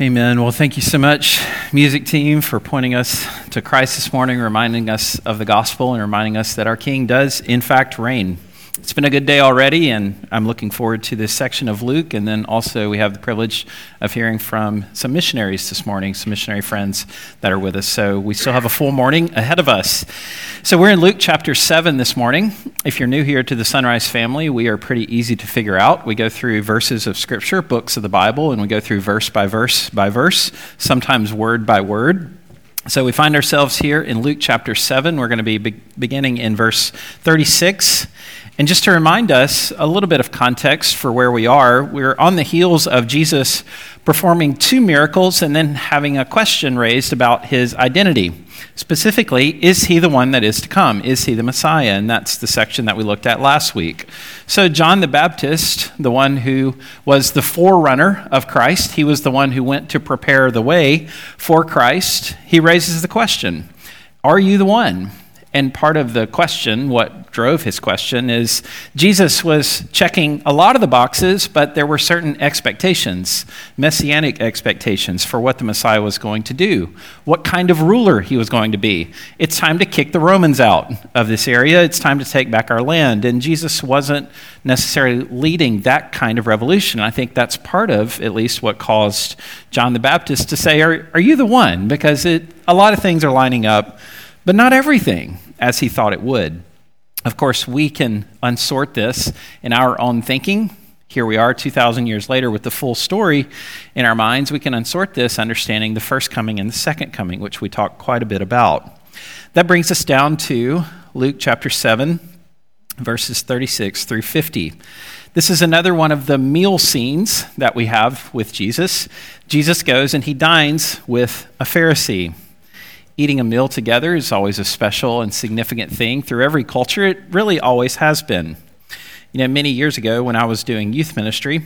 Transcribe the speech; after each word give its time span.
Amen. 0.00 0.42
Well, 0.42 0.50
thank 0.50 0.74
you 0.74 0.82
so 0.82 0.98
much, 0.98 1.40
music 1.72 2.04
team, 2.04 2.40
for 2.40 2.58
pointing 2.58 2.96
us 2.96 3.28
to 3.50 3.62
Christ 3.62 3.94
this 3.94 4.12
morning, 4.12 4.40
reminding 4.40 4.90
us 4.90 5.20
of 5.20 5.38
the 5.38 5.44
gospel, 5.44 5.94
and 5.94 6.02
reminding 6.02 6.36
us 6.36 6.56
that 6.56 6.66
our 6.66 6.76
King 6.76 7.06
does, 7.06 7.40
in 7.40 7.60
fact, 7.60 7.96
reign. 7.96 8.38
It's 8.76 8.92
been 8.92 9.04
a 9.04 9.10
good 9.10 9.24
day 9.24 9.38
already, 9.38 9.88
and 9.90 10.26
I'm 10.32 10.48
looking 10.48 10.68
forward 10.68 11.04
to 11.04 11.14
this 11.14 11.32
section 11.32 11.68
of 11.68 11.80
Luke. 11.80 12.12
And 12.12 12.26
then 12.26 12.44
also, 12.46 12.90
we 12.90 12.98
have 12.98 13.12
the 13.12 13.20
privilege 13.20 13.68
of 14.00 14.12
hearing 14.12 14.36
from 14.36 14.86
some 14.92 15.12
missionaries 15.12 15.68
this 15.68 15.86
morning, 15.86 16.12
some 16.12 16.30
missionary 16.30 16.60
friends 16.60 17.06
that 17.40 17.52
are 17.52 17.58
with 17.58 17.76
us. 17.76 17.86
So, 17.86 18.18
we 18.18 18.34
still 18.34 18.52
have 18.52 18.64
a 18.64 18.68
full 18.68 18.90
morning 18.90 19.32
ahead 19.34 19.60
of 19.60 19.68
us. 19.68 20.04
So, 20.64 20.76
we're 20.76 20.90
in 20.90 20.98
Luke 20.98 21.16
chapter 21.20 21.54
7 21.54 21.98
this 21.98 22.16
morning. 22.16 22.50
If 22.84 22.98
you're 22.98 23.06
new 23.06 23.22
here 23.22 23.44
to 23.44 23.54
the 23.54 23.64
Sunrise 23.64 24.08
family, 24.08 24.50
we 24.50 24.66
are 24.66 24.76
pretty 24.76 25.14
easy 25.14 25.36
to 25.36 25.46
figure 25.46 25.78
out. 25.78 26.04
We 26.04 26.16
go 26.16 26.28
through 26.28 26.62
verses 26.62 27.06
of 27.06 27.16
Scripture, 27.16 27.62
books 27.62 27.96
of 27.96 28.02
the 28.02 28.08
Bible, 28.08 28.50
and 28.50 28.60
we 28.60 28.66
go 28.66 28.80
through 28.80 29.02
verse 29.02 29.30
by 29.30 29.46
verse 29.46 29.88
by 29.88 30.10
verse, 30.10 30.50
sometimes 30.78 31.32
word 31.32 31.64
by 31.64 31.80
word. 31.80 32.36
So 32.86 33.02
we 33.02 33.12
find 33.12 33.34
ourselves 33.34 33.78
here 33.78 34.02
in 34.02 34.20
Luke 34.20 34.38
chapter 34.40 34.74
7. 34.74 35.16
We're 35.16 35.28
going 35.28 35.38
to 35.38 35.44
be, 35.44 35.56
be 35.56 35.70
beginning 35.98 36.36
in 36.36 36.54
verse 36.54 36.90
36. 36.90 38.08
And 38.56 38.68
just 38.68 38.84
to 38.84 38.92
remind 38.92 39.32
us 39.32 39.72
a 39.78 39.86
little 39.86 40.08
bit 40.08 40.20
of 40.20 40.30
context 40.30 40.94
for 40.94 41.12
where 41.12 41.32
we 41.32 41.44
are, 41.44 41.82
we're 41.82 42.14
on 42.20 42.36
the 42.36 42.44
heels 42.44 42.86
of 42.86 43.08
Jesus 43.08 43.64
performing 44.04 44.54
two 44.54 44.80
miracles 44.80 45.42
and 45.42 45.56
then 45.56 45.74
having 45.74 46.16
a 46.16 46.24
question 46.24 46.78
raised 46.78 47.12
about 47.12 47.46
his 47.46 47.74
identity. 47.74 48.32
Specifically, 48.76 49.62
is 49.64 49.84
he 49.84 49.98
the 49.98 50.08
one 50.08 50.30
that 50.30 50.44
is 50.44 50.60
to 50.60 50.68
come? 50.68 51.00
Is 51.00 51.24
he 51.24 51.34
the 51.34 51.42
Messiah? 51.42 51.94
And 51.94 52.08
that's 52.08 52.38
the 52.38 52.46
section 52.46 52.84
that 52.84 52.96
we 52.96 53.02
looked 53.02 53.26
at 53.26 53.40
last 53.40 53.74
week. 53.74 54.06
So, 54.46 54.68
John 54.68 55.00
the 55.00 55.08
Baptist, 55.08 55.90
the 55.98 56.12
one 56.12 56.36
who 56.36 56.76
was 57.04 57.32
the 57.32 57.42
forerunner 57.42 58.28
of 58.30 58.46
Christ, 58.46 58.92
he 58.92 59.02
was 59.02 59.22
the 59.22 59.32
one 59.32 59.50
who 59.50 59.64
went 59.64 59.90
to 59.90 60.00
prepare 60.00 60.52
the 60.52 60.62
way 60.62 61.08
for 61.36 61.64
Christ. 61.64 62.36
He 62.46 62.60
raises 62.60 63.02
the 63.02 63.08
question 63.08 63.68
Are 64.22 64.38
you 64.38 64.58
the 64.58 64.64
one? 64.64 65.10
And 65.54 65.72
part 65.72 65.96
of 65.96 66.14
the 66.14 66.26
question, 66.26 66.88
what 66.88 67.30
drove 67.30 67.62
his 67.62 67.78
question, 67.78 68.28
is 68.28 68.60
Jesus 68.96 69.44
was 69.44 69.84
checking 69.92 70.42
a 70.44 70.52
lot 70.52 70.74
of 70.74 70.80
the 70.80 70.88
boxes, 70.88 71.46
but 71.46 71.76
there 71.76 71.86
were 71.86 71.96
certain 71.96 72.40
expectations, 72.40 73.46
messianic 73.76 74.40
expectations 74.40 75.24
for 75.24 75.38
what 75.38 75.58
the 75.58 75.64
Messiah 75.64 76.02
was 76.02 76.18
going 76.18 76.42
to 76.42 76.54
do, 76.54 76.92
what 77.24 77.44
kind 77.44 77.70
of 77.70 77.82
ruler 77.82 78.20
he 78.20 78.36
was 78.36 78.50
going 78.50 78.72
to 78.72 78.78
be. 78.78 79.12
It's 79.38 79.56
time 79.56 79.78
to 79.78 79.84
kick 79.84 80.10
the 80.10 80.18
Romans 80.18 80.58
out 80.58 80.92
of 81.14 81.28
this 81.28 81.46
area, 81.46 81.84
it's 81.84 82.00
time 82.00 82.18
to 82.18 82.24
take 82.24 82.50
back 82.50 82.72
our 82.72 82.82
land. 82.82 83.24
And 83.24 83.40
Jesus 83.40 83.80
wasn't 83.80 84.28
necessarily 84.64 85.20
leading 85.20 85.82
that 85.82 86.10
kind 86.10 86.36
of 86.36 86.48
revolution. 86.48 86.98
I 86.98 87.12
think 87.12 87.32
that's 87.32 87.56
part 87.58 87.92
of, 87.92 88.20
at 88.20 88.34
least, 88.34 88.60
what 88.60 88.78
caused 88.78 89.36
John 89.70 89.92
the 89.92 90.00
Baptist 90.00 90.48
to 90.48 90.56
say, 90.56 90.82
Are, 90.82 91.08
are 91.14 91.20
you 91.20 91.36
the 91.36 91.46
one? 91.46 91.86
Because 91.86 92.24
it, 92.24 92.42
a 92.66 92.74
lot 92.74 92.92
of 92.92 92.98
things 92.98 93.22
are 93.22 93.30
lining 93.30 93.66
up 93.66 94.00
but 94.44 94.54
not 94.54 94.72
everything 94.72 95.38
as 95.58 95.80
he 95.80 95.88
thought 95.88 96.12
it 96.12 96.22
would. 96.22 96.62
Of 97.24 97.36
course, 97.36 97.66
we 97.66 97.88
can 97.88 98.26
unsort 98.42 98.94
this 98.94 99.32
in 99.62 99.72
our 99.72 99.98
own 100.00 100.20
thinking. 100.20 100.76
Here 101.08 101.24
we 101.24 101.36
are 101.36 101.54
2,000 101.54 102.06
years 102.06 102.28
later 102.28 102.50
with 102.50 102.64
the 102.64 102.70
full 102.70 102.94
story 102.94 103.46
in 103.94 104.04
our 104.04 104.14
minds. 104.14 104.52
We 104.52 104.58
can 104.58 104.74
unsort 104.74 105.14
this 105.14 105.38
understanding 105.38 105.94
the 105.94 106.00
first 106.00 106.30
coming 106.30 106.60
and 106.60 106.68
the 106.68 106.74
second 106.74 107.12
coming, 107.12 107.40
which 107.40 107.60
we 107.60 107.68
talked 107.68 107.98
quite 107.98 108.22
a 108.22 108.26
bit 108.26 108.42
about. 108.42 108.98
That 109.54 109.66
brings 109.66 109.90
us 109.90 110.04
down 110.04 110.36
to 110.38 110.82
Luke 111.14 111.36
chapter 111.38 111.70
7, 111.70 112.18
verses 112.96 113.42
36 113.42 114.04
through 114.04 114.22
50. 114.22 114.74
This 115.34 115.50
is 115.50 115.62
another 115.62 115.94
one 115.94 116.12
of 116.12 116.26
the 116.26 116.38
meal 116.38 116.78
scenes 116.78 117.44
that 117.56 117.74
we 117.74 117.86
have 117.86 118.32
with 118.34 118.52
Jesus. 118.52 119.08
Jesus 119.48 119.82
goes 119.82 120.14
and 120.14 120.24
he 120.24 120.34
dines 120.34 121.00
with 121.06 121.46
a 121.58 121.64
Pharisee 121.64 122.34
eating 123.16 123.38
a 123.38 123.44
meal 123.44 123.68
together 123.68 124.14
is 124.14 124.32
always 124.32 124.58
a 124.58 124.64
special 124.64 125.22
and 125.22 125.32
significant 125.32 125.92
thing 125.92 126.22
through 126.22 126.44
every 126.44 126.64
culture. 126.64 127.06
It 127.06 127.18
really 127.30 127.60
always 127.60 127.96
has 127.96 128.22
been. 128.22 128.56
You 129.32 129.38
know, 129.38 129.48
many 129.48 129.70
years 129.70 129.96
ago 129.96 130.22
when 130.22 130.36
I 130.36 130.44
was 130.44 130.64
doing 130.64 130.92
youth 130.92 131.16
ministry, 131.16 131.62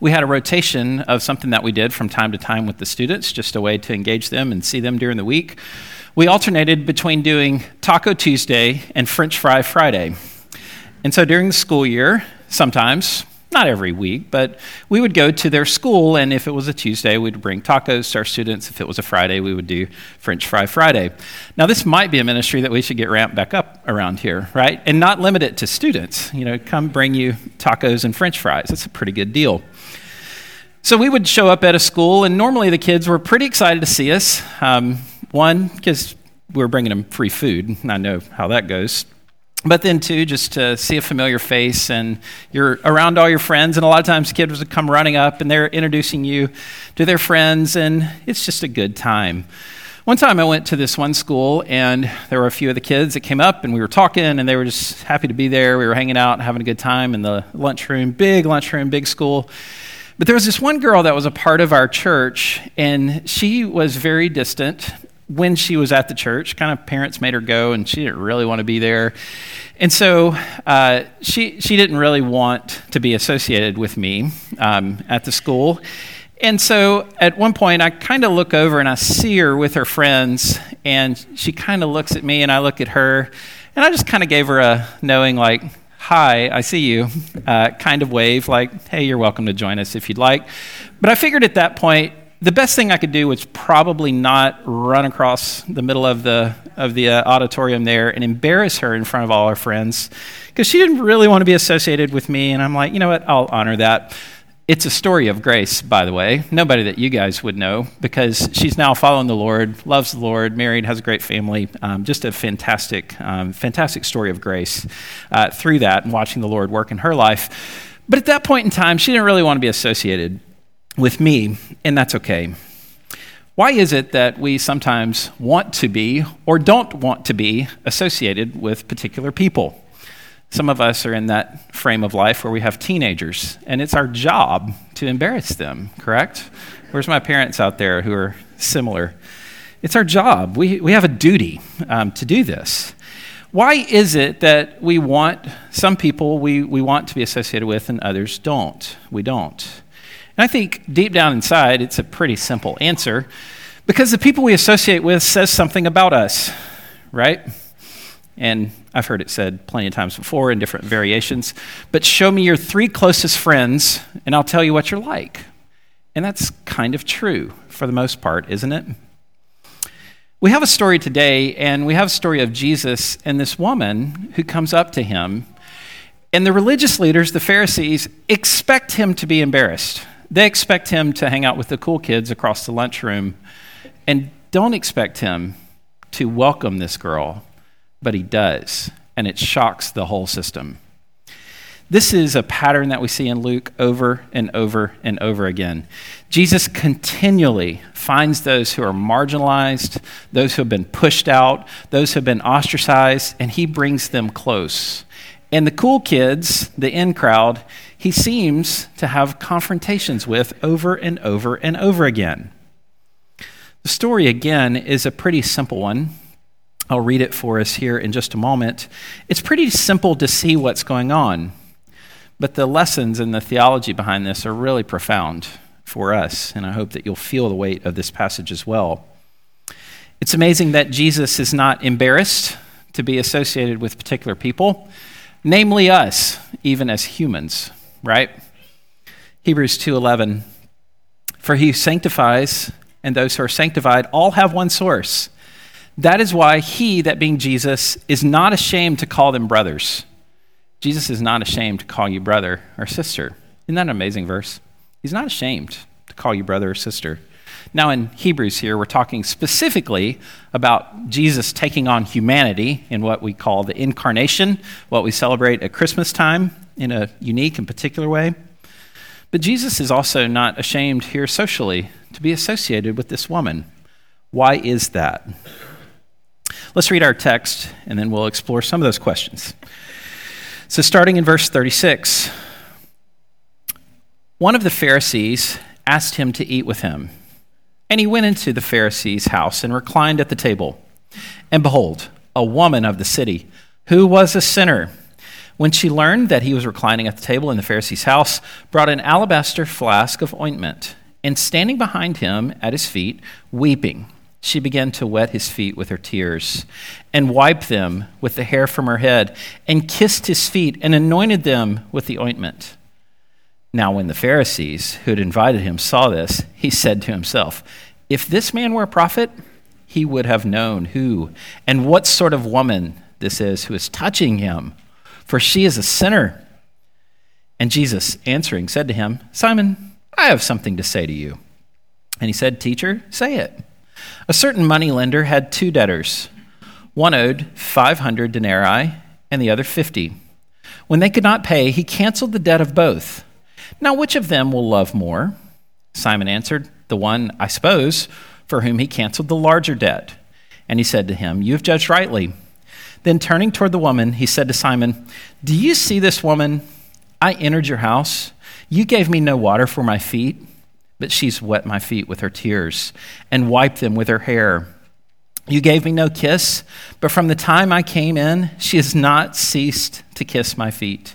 we 0.00 0.10
had 0.10 0.22
a 0.22 0.26
rotation 0.26 1.00
of 1.00 1.22
something 1.22 1.50
that 1.50 1.62
we 1.62 1.72
did 1.72 1.92
from 1.92 2.08
time 2.08 2.32
to 2.32 2.38
time 2.38 2.66
with 2.66 2.78
the 2.78 2.86
students, 2.86 3.32
just 3.32 3.56
a 3.56 3.60
way 3.60 3.76
to 3.78 3.92
engage 3.92 4.30
them 4.30 4.52
and 4.52 4.64
see 4.64 4.80
them 4.80 4.98
during 4.98 5.16
the 5.16 5.24
week. 5.24 5.58
We 6.14 6.28
alternated 6.28 6.86
between 6.86 7.22
doing 7.22 7.62
Taco 7.80 8.14
Tuesday 8.14 8.82
and 8.94 9.08
French 9.08 9.38
Fry 9.38 9.62
Friday. 9.62 10.14
And 11.04 11.12
so 11.12 11.24
during 11.24 11.48
the 11.48 11.52
school 11.52 11.84
year, 11.84 12.24
sometimes 12.48 13.24
not 13.56 13.66
every 13.66 13.90
week, 13.90 14.30
but 14.30 14.58
we 14.90 15.00
would 15.00 15.14
go 15.14 15.30
to 15.30 15.48
their 15.48 15.64
school, 15.64 16.14
and 16.14 16.30
if 16.30 16.46
it 16.46 16.50
was 16.50 16.68
a 16.68 16.74
Tuesday, 16.74 17.16
we'd 17.16 17.40
bring 17.40 17.62
tacos 17.62 18.12
to 18.12 18.18
our 18.18 18.24
students. 18.24 18.68
If 18.68 18.82
it 18.82 18.86
was 18.86 18.98
a 18.98 19.02
Friday, 19.02 19.40
we 19.40 19.54
would 19.54 19.66
do 19.66 19.86
French 20.18 20.46
Fry 20.46 20.66
Friday. 20.66 21.10
Now, 21.56 21.64
this 21.64 21.86
might 21.86 22.10
be 22.10 22.18
a 22.18 22.24
ministry 22.24 22.60
that 22.60 22.70
we 22.70 22.82
should 22.82 22.98
get 22.98 23.08
ramped 23.08 23.34
back 23.34 23.54
up 23.54 23.82
around 23.88 24.20
here, 24.20 24.50
right? 24.52 24.82
And 24.84 25.00
not 25.00 25.20
limit 25.20 25.42
it 25.42 25.56
to 25.56 25.66
students. 25.66 26.34
You 26.34 26.44
know, 26.44 26.58
come 26.58 26.88
bring 26.88 27.14
you 27.14 27.32
tacos 27.56 28.04
and 28.04 28.14
French 28.14 28.38
fries. 28.38 28.66
That's 28.68 28.84
a 28.84 28.90
pretty 28.90 29.12
good 29.12 29.32
deal. 29.32 29.62
So 30.82 30.98
we 30.98 31.08
would 31.08 31.26
show 31.26 31.48
up 31.48 31.64
at 31.64 31.74
a 31.74 31.78
school, 31.78 32.24
and 32.24 32.36
normally 32.36 32.68
the 32.68 32.76
kids 32.76 33.08
were 33.08 33.18
pretty 33.18 33.46
excited 33.46 33.80
to 33.80 33.86
see 33.86 34.12
us. 34.12 34.42
Um, 34.60 34.98
one, 35.30 35.68
because 35.68 36.14
we 36.52 36.62
were 36.62 36.68
bringing 36.68 36.90
them 36.90 37.04
free 37.04 37.30
food, 37.30 37.74
and 37.82 37.90
I 37.90 37.96
know 37.96 38.20
how 38.32 38.48
that 38.48 38.68
goes. 38.68 39.06
But 39.66 39.82
then, 39.82 39.98
too, 39.98 40.24
just 40.24 40.52
to 40.52 40.76
see 40.76 40.96
a 40.96 41.02
familiar 41.02 41.40
face 41.40 41.90
and 41.90 42.20
you're 42.52 42.78
around 42.84 43.18
all 43.18 43.28
your 43.28 43.40
friends, 43.40 43.76
and 43.76 43.84
a 43.84 43.88
lot 43.88 43.98
of 43.98 44.06
times 44.06 44.32
kids 44.32 44.58
would 44.60 44.70
come 44.70 44.88
running 44.88 45.16
up 45.16 45.40
and 45.40 45.50
they're 45.50 45.66
introducing 45.66 46.24
you 46.24 46.50
to 46.94 47.04
their 47.04 47.18
friends, 47.18 47.74
and 47.74 48.08
it's 48.26 48.46
just 48.46 48.62
a 48.62 48.68
good 48.68 48.94
time. 48.94 49.44
One 50.04 50.16
time 50.16 50.38
I 50.38 50.44
went 50.44 50.68
to 50.68 50.76
this 50.76 50.96
one 50.96 51.14
school, 51.14 51.64
and 51.66 52.08
there 52.30 52.38
were 52.38 52.46
a 52.46 52.52
few 52.52 52.68
of 52.68 52.76
the 52.76 52.80
kids 52.80 53.14
that 53.14 53.20
came 53.20 53.40
up, 53.40 53.64
and 53.64 53.74
we 53.74 53.80
were 53.80 53.88
talking, 53.88 54.22
and 54.22 54.48
they 54.48 54.54
were 54.54 54.64
just 54.64 55.02
happy 55.02 55.26
to 55.26 55.34
be 55.34 55.48
there. 55.48 55.78
We 55.78 55.86
were 55.86 55.94
hanging 55.94 56.16
out, 56.16 56.40
having 56.40 56.62
a 56.62 56.64
good 56.64 56.78
time 56.78 57.12
in 57.12 57.22
the 57.22 57.44
lunchroom, 57.52 58.12
big 58.12 58.46
lunchroom, 58.46 58.88
big 58.88 59.08
school. 59.08 59.50
But 60.16 60.28
there 60.28 60.34
was 60.34 60.46
this 60.46 60.60
one 60.60 60.78
girl 60.78 61.02
that 61.02 61.14
was 61.14 61.26
a 61.26 61.32
part 61.32 61.60
of 61.60 61.72
our 61.72 61.88
church, 61.88 62.60
and 62.76 63.28
she 63.28 63.64
was 63.64 63.96
very 63.96 64.28
distant 64.28 64.92
when 65.28 65.56
she 65.56 65.76
was 65.76 65.92
at 65.92 66.08
the 66.08 66.14
church. 66.14 66.56
Kind 66.56 66.78
of 66.78 66.86
parents 66.86 67.20
made 67.20 67.34
her 67.34 67.40
go, 67.40 67.72
and 67.72 67.88
she 67.88 68.04
didn't 68.04 68.20
really 68.20 68.44
want 68.44 68.60
to 68.60 68.64
be 68.64 68.78
there. 68.78 69.14
And 69.78 69.92
so 69.92 70.36
uh, 70.66 71.04
she, 71.20 71.60
she 71.60 71.76
didn't 71.76 71.96
really 71.96 72.20
want 72.20 72.82
to 72.92 73.00
be 73.00 73.14
associated 73.14 73.76
with 73.76 73.96
me 73.96 74.30
um, 74.58 75.04
at 75.08 75.24
the 75.24 75.32
school. 75.32 75.80
And 76.40 76.60
so 76.60 77.08
at 77.18 77.38
one 77.38 77.54
point, 77.54 77.82
I 77.82 77.90
kind 77.90 78.24
of 78.24 78.32
look 78.32 78.52
over 78.52 78.78
and 78.78 78.88
I 78.88 78.94
see 78.94 79.38
her 79.38 79.56
with 79.56 79.74
her 79.74 79.84
friends, 79.84 80.58
and 80.84 81.26
she 81.34 81.50
kind 81.50 81.82
of 81.82 81.90
looks 81.90 82.14
at 82.14 82.22
me, 82.22 82.42
and 82.42 82.52
I 82.52 82.58
look 82.58 82.80
at 82.80 82.88
her, 82.88 83.30
and 83.74 83.84
I 83.84 83.90
just 83.90 84.06
kind 84.06 84.22
of 84.22 84.28
gave 84.28 84.46
her 84.48 84.60
a 84.60 84.86
knowing, 85.00 85.36
like, 85.36 85.62
hi, 85.98 86.50
I 86.50 86.60
see 86.60 86.80
you, 86.80 87.08
uh, 87.46 87.70
kind 87.70 88.02
of 88.02 88.12
wave, 88.12 88.48
like, 88.48 88.86
hey, 88.88 89.04
you're 89.04 89.18
welcome 89.18 89.46
to 89.46 89.54
join 89.54 89.78
us 89.78 89.94
if 89.94 90.08
you'd 90.08 90.18
like. 90.18 90.46
But 91.00 91.10
I 91.10 91.14
figured 91.14 91.42
at 91.42 91.54
that 91.54 91.76
point, 91.76 92.12
the 92.42 92.52
best 92.52 92.76
thing 92.76 92.92
I 92.92 92.96
could 92.98 93.12
do 93.12 93.28
was 93.28 93.44
probably 93.46 94.12
not 94.12 94.60
run 94.64 95.06
across 95.06 95.62
the 95.62 95.82
middle 95.82 96.04
of 96.04 96.22
the 96.22 96.54
of 96.76 96.94
the 96.94 97.08
uh, 97.08 97.22
auditorium 97.24 97.84
there 97.84 98.10
and 98.10 98.22
embarrass 98.22 98.78
her 98.78 98.94
in 98.94 99.04
front 99.04 99.24
of 99.24 99.30
all 99.30 99.48
her 99.48 99.56
friends 99.56 100.10
because 100.48 100.66
she 100.66 100.78
didn't 100.78 101.00
really 101.00 101.26
want 101.26 101.40
to 101.40 101.46
be 101.46 101.54
associated 101.54 102.12
with 102.12 102.28
me. 102.28 102.52
And 102.52 102.62
I'm 102.62 102.74
like, 102.74 102.92
you 102.92 102.98
know 102.98 103.08
what? 103.08 103.26
I'll 103.26 103.48
honor 103.50 103.76
that. 103.78 104.14
It's 104.68 104.84
a 104.84 104.90
story 104.90 105.28
of 105.28 105.42
grace, 105.42 105.80
by 105.80 106.04
the 106.04 106.12
way. 106.12 106.42
Nobody 106.50 106.82
that 106.82 106.98
you 106.98 107.08
guys 107.08 107.42
would 107.42 107.56
know 107.56 107.86
because 108.00 108.50
she's 108.52 108.76
now 108.76 108.94
following 108.94 109.28
the 109.28 109.36
Lord, 109.36 109.86
loves 109.86 110.12
the 110.12 110.18
Lord, 110.18 110.56
married, 110.56 110.84
has 110.84 110.98
a 110.98 111.02
great 111.02 111.22
family. 111.22 111.68
Um, 111.80 112.04
just 112.04 112.24
a 112.24 112.32
fantastic, 112.32 113.18
um, 113.20 113.52
fantastic 113.52 114.04
story 114.04 114.28
of 114.28 114.40
grace 114.40 114.84
uh, 115.30 115.50
through 115.50 115.78
that 115.78 116.04
and 116.04 116.12
watching 116.12 116.42
the 116.42 116.48
Lord 116.48 116.70
work 116.70 116.90
in 116.90 116.98
her 116.98 117.14
life. 117.14 117.96
But 118.08 118.18
at 118.18 118.26
that 118.26 118.44
point 118.44 118.64
in 118.64 118.70
time, 118.70 118.98
she 118.98 119.12
didn't 119.12 119.24
really 119.24 119.42
want 119.42 119.56
to 119.56 119.60
be 119.60 119.68
associated 119.68 120.40
with 120.96 121.20
me, 121.20 121.58
and 121.84 121.96
that's 121.96 122.14
okay. 122.14 122.54
Why 123.54 123.70
is 123.70 123.92
it 123.92 124.12
that 124.12 124.38
we 124.38 124.58
sometimes 124.58 125.30
want 125.38 125.72
to 125.74 125.88
be 125.88 126.24
or 126.44 126.58
don't 126.58 126.92
want 126.94 127.24
to 127.26 127.34
be 127.34 127.68
associated 127.84 128.60
with 128.60 128.86
particular 128.86 129.32
people? 129.32 129.82
Some 130.50 130.68
of 130.68 130.80
us 130.80 131.04
are 131.06 131.14
in 131.14 131.26
that 131.26 131.74
frame 131.74 132.04
of 132.04 132.14
life 132.14 132.44
where 132.44 132.52
we 132.52 132.60
have 132.60 132.78
teenagers, 132.78 133.58
and 133.66 133.80
it's 133.82 133.94
our 133.94 134.06
job 134.06 134.72
to 134.94 135.06
embarrass 135.06 135.50
them, 135.50 135.90
correct? 135.98 136.50
Where's 136.90 137.08
my 137.08 137.18
parents 137.18 137.58
out 137.58 137.78
there 137.78 138.02
who 138.02 138.12
are 138.12 138.36
similar? 138.56 139.14
It's 139.82 139.96
our 139.96 140.04
job. 140.04 140.56
We, 140.56 140.80
we 140.80 140.92
have 140.92 141.04
a 141.04 141.08
duty 141.08 141.60
um, 141.88 142.12
to 142.12 142.24
do 142.24 142.44
this. 142.44 142.94
Why 143.52 143.74
is 143.74 144.14
it 144.14 144.40
that 144.40 144.82
we 144.82 144.98
want 144.98 145.46
some 145.70 145.96
people 145.96 146.38
we, 146.38 146.62
we 146.62 146.82
want 146.82 147.08
to 147.08 147.14
be 147.14 147.22
associated 147.22 147.66
with 147.66 147.88
and 147.88 148.00
others 148.00 148.38
don't? 148.38 148.96
We 149.10 149.22
don't. 149.22 149.82
And 150.36 150.44
I 150.44 150.46
think 150.46 150.82
deep 150.92 151.12
down 151.12 151.32
inside, 151.32 151.80
it's 151.80 151.98
a 151.98 152.04
pretty 152.04 152.36
simple 152.36 152.76
answer 152.80 153.26
because 153.86 154.10
the 154.10 154.18
people 154.18 154.44
we 154.44 154.52
associate 154.52 155.02
with 155.02 155.22
says 155.22 155.50
something 155.50 155.86
about 155.86 156.12
us, 156.12 156.50
right? 157.12 157.40
And 158.36 158.70
I've 158.92 159.06
heard 159.06 159.22
it 159.22 159.30
said 159.30 159.66
plenty 159.66 159.86
of 159.86 159.94
times 159.94 160.16
before 160.16 160.50
in 160.50 160.58
different 160.58 160.84
variations, 160.84 161.54
but 161.92 162.04
show 162.04 162.30
me 162.30 162.42
your 162.42 162.56
three 162.56 162.88
closest 162.88 163.38
friends 163.38 164.00
and 164.26 164.34
I'll 164.34 164.44
tell 164.44 164.62
you 164.62 164.74
what 164.74 164.90
you're 164.90 165.00
like. 165.00 165.44
And 166.14 166.24
that's 166.24 166.50
kind 166.64 166.94
of 166.94 167.04
true 167.04 167.52
for 167.68 167.86
the 167.86 167.92
most 167.92 168.20
part, 168.20 168.50
isn't 168.50 168.72
it? 168.72 168.84
We 170.38 170.50
have 170.50 170.62
a 170.62 170.66
story 170.66 170.98
today, 170.98 171.54
and 171.56 171.86
we 171.86 171.94
have 171.94 172.06
a 172.06 172.10
story 172.10 172.42
of 172.42 172.52
Jesus 172.52 173.16
and 173.24 173.40
this 173.40 173.58
woman 173.58 174.32
who 174.36 174.44
comes 174.44 174.74
up 174.74 174.92
to 174.92 175.02
him. 175.02 175.46
And 176.30 176.46
the 176.46 176.52
religious 176.52 177.00
leaders, 177.00 177.32
the 177.32 177.40
Pharisees, 177.40 178.08
expect 178.28 178.92
him 178.92 179.14
to 179.14 179.26
be 179.26 179.40
embarrassed. 179.40 180.06
They 180.30 180.46
expect 180.46 180.88
him 180.88 181.12
to 181.14 181.30
hang 181.30 181.44
out 181.44 181.56
with 181.56 181.68
the 181.68 181.78
cool 181.78 181.98
kids 181.98 182.30
across 182.30 182.66
the 182.66 182.72
lunchroom 182.72 183.36
and 184.06 184.30
don't 184.50 184.74
expect 184.74 185.18
him 185.18 185.54
to 186.12 186.28
welcome 186.28 186.78
this 186.78 186.96
girl, 186.96 187.44
but 188.02 188.14
he 188.14 188.22
does. 188.22 188.90
And 189.16 189.26
it 189.26 189.38
shocks 189.38 189.90
the 189.90 190.06
whole 190.06 190.26
system. 190.26 190.78
This 191.88 192.12
is 192.12 192.34
a 192.34 192.42
pattern 192.42 192.88
that 192.88 193.00
we 193.00 193.06
see 193.06 193.28
in 193.28 193.42
Luke 193.42 193.72
over 193.78 194.24
and 194.32 194.50
over 194.54 194.94
and 195.04 195.20
over 195.20 195.46
again. 195.46 195.86
Jesus 196.28 196.66
continually 196.66 197.80
finds 197.94 198.42
those 198.42 198.72
who 198.72 198.82
are 198.82 198.92
marginalized, 198.92 200.02
those 200.32 200.56
who 200.56 200.62
have 200.62 200.68
been 200.68 200.84
pushed 200.84 201.28
out, 201.28 201.66
those 201.90 202.12
who 202.12 202.18
have 202.18 202.24
been 202.24 202.40
ostracized, 202.40 203.36
and 203.38 203.52
he 203.52 203.66
brings 203.66 204.08
them 204.08 204.30
close. 204.30 205.04
And 205.52 205.64
the 205.64 205.70
cool 205.70 206.00
kids, 206.00 206.70
the 206.70 206.90
in 206.90 207.14
crowd, 207.14 207.62
he 207.98 208.10
seems 208.10 208.88
to 208.98 209.06
have 209.06 209.38
confrontations 209.38 210.26
with 210.26 210.52
over 210.62 210.94
and 210.94 211.18
over 211.20 211.54
and 211.56 211.76
over 211.76 212.04
again. 212.04 212.52
The 213.82 213.88
story, 213.88 214.26
again, 214.26 214.76
is 214.76 215.06
a 215.06 215.10
pretty 215.10 215.42
simple 215.42 215.78
one. 215.78 216.10
I'll 216.88 217.00
read 217.00 217.20
it 217.20 217.34
for 217.34 217.58
us 217.58 217.74
here 217.74 217.98
in 217.98 218.12
just 218.12 218.34
a 218.34 218.36
moment. 218.36 218.88
It's 219.28 219.40
pretty 219.40 219.70
simple 219.70 220.14
to 220.16 220.28
see 220.28 220.56
what's 220.56 220.82
going 220.82 221.10
on. 221.10 221.52
But 222.38 222.54
the 222.54 222.66
lessons 222.66 223.18
and 223.18 223.34
the 223.34 223.40
theology 223.40 223.92
behind 223.92 224.26
this 224.26 224.44
are 224.44 224.54
really 224.54 224.82
profound 224.82 225.48
for 225.84 226.12
us, 226.12 226.52
and 226.54 226.66
I 226.66 226.72
hope 226.72 226.90
that 226.90 227.06
you'll 227.06 227.16
feel 227.16 227.48
the 227.48 227.54
weight 227.54 227.86
of 227.86 227.94
this 227.94 228.10
passage 228.10 228.52
as 228.52 228.66
well. 228.66 229.06
It's 230.20 230.34
amazing 230.34 230.72
that 230.72 230.90
Jesus 230.90 231.38
is 231.38 231.54
not 231.54 231.82
embarrassed 231.84 232.56
to 232.92 233.02
be 233.02 233.18
associated 233.18 233.80
with 233.80 233.96
particular 233.96 234.34
people, 234.34 234.88
namely 235.44 235.88
us, 235.88 236.38
even 236.62 236.90
as 236.90 237.04
humans, 237.04 237.70
right? 238.02 238.30
Hebrews 239.42 239.78
2:11 239.78 240.42
For 241.38 241.56
he 241.56 241.72
sanctifies 241.72 242.72
and 243.02 243.14
those 243.14 243.36
who 243.36 243.44
are 243.44 243.48
sanctified 243.48 244.06
all 244.12 244.32
have 244.32 244.52
one 244.52 244.68
source. 244.68 245.28
That 245.96 246.20
is 246.20 246.34
why 246.34 246.58
he, 246.58 247.00
that 247.02 247.20
being 247.20 247.38
Jesus, 247.38 247.96
is 248.08 248.24
not 248.24 248.52
ashamed 248.52 248.98
to 248.98 249.06
call 249.06 249.30
them 249.30 249.46
brothers. 249.46 250.04
Jesus 250.80 251.08
is 251.08 251.22
not 251.22 251.40
ashamed 251.40 251.80
to 251.80 251.86
call 251.86 252.08
you 252.08 252.20
brother 252.20 252.62
or 252.76 252.84
sister. 252.84 253.36
Isn't 253.66 253.76
that 253.76 253.82
an 253.82 253.90
amazing 253.90 254.26
verse? 254.26 254.60
He's 255.02 255.12
not 255.12 255.26
ashamed 255.26 255.78
to 256.08 256.14
call 256.14 256.34
you 256.34 256.42
brother 256.42 256.70
or 256.70 256.74
sister. 256.74 257.20
Now, 257.74 257.90
in 257.90 258.06
Hebrews, 258.08 258.58
here, 258.58 258.78
we're 258.78 258.84
talking 258.84 259.24
specifically 259.24 260.18
about 260.52 261.08
Jesus 261.08 261.52
taking 261.52 261.88
on 261.88 262.04
humanity 262.04 262.84
in 262.90 263.02
what 263.02 263.22
we 263.22 263.34
call 263.34 263.64
the 263.64 263.76
incarnation, 263.76 264.58
what 264.88 265.02
we 265.02 265.10
celebrate 265.10 265.62
at 265.62 265.72
Christmas 265.72 266.12
time 266.12 266.54
in 266.76 266.92
a 266.92 267.10
unique 267.20 267.58
and 267.58 267.66
particular 267.66 268.08
way. 268.08 268.34
But 269.30 269.40
Jesus 269.40 269.80
is 269.80 269.90
also 269.90 270.26
not 270.26 270.58
ashamed 270.58 271.04
here 271.04 271.26
socially 271.26 271.90
to 272.12 272.22
be 272.22 272.32
associated 272.32 272.96
with 272.96 273.08
this 273.08 273.28
woman. 273.28 273.70
Why 274.30 274.54
is 274.56 274.90
that? 274.90 275.28
Let's 276.74 276.90
read 276.90 277.02
our 277.02 277.14
text 277.14 277.70
and 277.86 277.98
then 277.98 278.10
we'll 278.10 278.26
explore 278.26 278.62
some 278.62 278.80
of 278.80 278.84
those 278.84 278.98
questions. 278.98 279.54
So, 280.68 280.82
starting 280.82 281.16
in 281.16 281.24
verse 281.24 281.48
36, 281.48 282.30
one 284.38 284.54
of 284.54 284.62
the 284.62 284.70
Pharisees 284.70 285.58
asked 285.86 286.16
him 286.16 286.32
to 286.32 286.44
eat 286.44 286.66
with 286.66 286.80
him. 286.80 287.10
And 287.88 288.00
he 288.00 288.06
went 288.06 288.26
into 288.26 288.52
the 288.52 288.60
Pharisee's 288.60 289.26
house 289.26 289.62
and 289.62 289.72
reclined 289.72 290.20
at 290.20 290.28
the 290.28 290.36
table. 290.36 290.80
And 291.50 291.62
behold, 291.62 292.08
a 292.34 292.44
woman 292.44 292.84
of 292.84 292.98
the 292.98 293.04
city, 293.04 293.48
who 293.86 294.06
was 294.06 294.34
a 294.34 294.40
sinner, 294.40 294.90
when 295.56 295.70
she 295.70 295.88
learned 295.88 296.28
that 296.28 296.42
he 296.42 296.52
was 296.52 296.66
reclining 296.66 297.06
at 297.06 297.16
the 297.16 297.22
table 297.22 297.50
in 297.50 297.56
the 297.56 297.62
Pharisee's 297.62 298.04
house, 298.04 298.40
brought 298.70 298.88
an 298.88 299.00
alabaster 299.00 299.64
flask 299.64 300.20
of 300.20 300.34
ointment, 300.34 300.96
and 301.24 301.38
standing 301.38 301.78
behind 301.78 302.18
him 302.18 302.54
at 302.60 302.72
his 302.72 302.86
feet, 302.86 303.20
weeping, 303.50 304.12
she 304.46 304.60
began 304.60 304.92
to 304.92 305.06
wet 305.06 305.30
his 305.30 305.48
feet 305.48 305.76
with 305.76 305.88
her 305.88 305.96
tears 305.96 306.66
and 307.12 307.30
wiped 307.30 307.68
them 307.68 308.04
with 308.20 308.36
the 308.36 308.44
hair 308.44 308.66
from 308.66 308.86
her 308.86 308.98
head 308.98 309.36
and 309.66 309.88
kissed 309.88 310.26
his 310.26 310.48
feet 310.48 310.78
and 310.82 310.94
anointed 310.94 311.42
them 311.42 311.80
with 311.90 312.06
the 312.06 312.18
ointment. 312.18 312.76
Now, 313.76 313.92
when 313.92 314.06
the 314.06 314.14
Pharisees 314.14 314.94
who 315.04 315.10
had 315.10 315.18
invited 315.18 315.60
him 315.60 315.76
saw 315.76 316.08
this, 316.08 316.44
he 316.54 316.70
said 316.70 317.02
to 317.02 317.12
himself, 317.12 317.62
If 318.08 318.26
this 318.26 318.54
man 318.54 318.72
were 318.72 318.84
a 318.84 318.88
prophet, 318.88 319.30
he 319.84 320.02
would 320.02 320.24
have 320.24 320.46
known 320.46 320.86
who 320.86 321.28
and 321.66 321.84
what 321.84 322.06
sort 322.06 322.32
of 322.32 322.46
woman 322.46 322.94
this 323.18 323.38
is 323.38 323.66
who 323.66 323.74
is 323.74 323.90
touching 323.90 324.38
him, 324.38 324.72
for 325.26 325.38
she 325.38 325.66
is 325.66 325.76
a 325.76 325.82
sinner. 325.82 326.42
And 327.60 327.70
Jesus, 327.70 328.16
answering, 328.24 328.68
said 328.68 328.88
to 328.88 328.94
him, 328.94 329.20
Simon, 329.30 329.92
I 330.16 330.28
have 330.28 330.42
something 330.42 330.78
to 330.78 330.82
say 330.82 331.04
to 331.04 331.12
you. 331.12 331.38
And 332.18 332.30
he 332.30 332.32
said, 332.32 332.62
Teacher, 332.62 333.02
say 333.10 333.36
it. 333.36 333.62
A 334.26 334.32
certain 334.32 334.64
moneylender 334.64 335.24
had 335.24 335.52
two 335.52 335.70
debtors. 335.70 336.30
One 336.94 337.12
owed 337.12 337.44
500 337.54 338.32
denarii 338.32 338.94
and 339.30 339.42
the 339.42 339.50
other 339.50 339.64
50. 339.64 340.14
When 340.86 341.00
they 341.00 341.10
could 341.10 341.22
not 341.22 341.44
pay, 341.44 341.70
he 341.72 341.84
canceled 341.84 342.32
the 342.32 342.38
debt 342.38 342.62
of 342.62 342.74
both. 342.74 343.22
Now, 343.80 343.94
which 343.94 344.16
of 344.16 344.28
them 344.28 344.52
will 344.52 344.68
love 344.68 344.94
more? 344.94 345.34
Simon 345.94 346.28
answered, 346.28 346.68
The 346.88 346.96
one, 346.96 347.30
I 347.38 347.46
suppose, 347.46 348.08
for 348.46 348.60
whom 348.60 348.78
he 348.78 348.86
canceled 348.86 349.28
the 349.28 349.36
larger 349.36 349.74
debt. 349.74 350.14
And 350.68 350.78
he 350.78 350.84
said 350.84 351.08
to 351.08 351.14
him, 351.14 351.42
You 351.42 351.52
have 351.52 351.62
judged 351.62 351.88
rightly. 351.88 352.32
Then 353.02 353.18
turning 353.18 353.52
toward 353.52 353.72
the 353.72 353.78
woman, 353.78 354.14
he 354.14 354.26
said 354.26 354.48
to 354.48 354.54
Simon, 354.54 355.06
Do 355.42 355.54
you 355.54 355.74
see 355.74 355.98
this 355.98 356.22
woman? 356.22 356.66
I 357.20 357.32
entered 357.34 357.68
your 357.68 357.78
house. 357.78 358.32
You 358.68 358.84
gave 358.84 359.08
me 359.08 359.20
no 359.20 359.36
water 359.36 359.66
for 359.66 359.82
my 359.82 359.98
feet 359.98 360.36
but 360.98 361.12
she's 361.12 361.42
wet 361.42 361.66
my 361.66 361.78
feet 361.78 362.08
with 362.08 362.20
her 362.20 362.30
tears 362.30 362.92
and 363.30 363.50
wiped 363.50 363.80
them 363.80 363.94
with 363.94 364.08
her 364.08 364.20
hair. 364.20 364.66
You 365.48 365.60
gave 365.60 365.84
me 365.84 365.92
no 365.92 366.08
kiss, 366.08 366.64
but 367.00 367.12
from 367.12 367.28
the 367.28 367.34
time 367.34 367.72
I 367.72 367.82
came 367.82 368.16
in, 368.16 368.50
she 368.58 368.78
has 368.78 368.94
not 368.94 369.36
ceased 369.36 370.02
to 370.14 370.24
kiss 370.24 370.58
my 370.58 370.70
feet. 370.70 371.14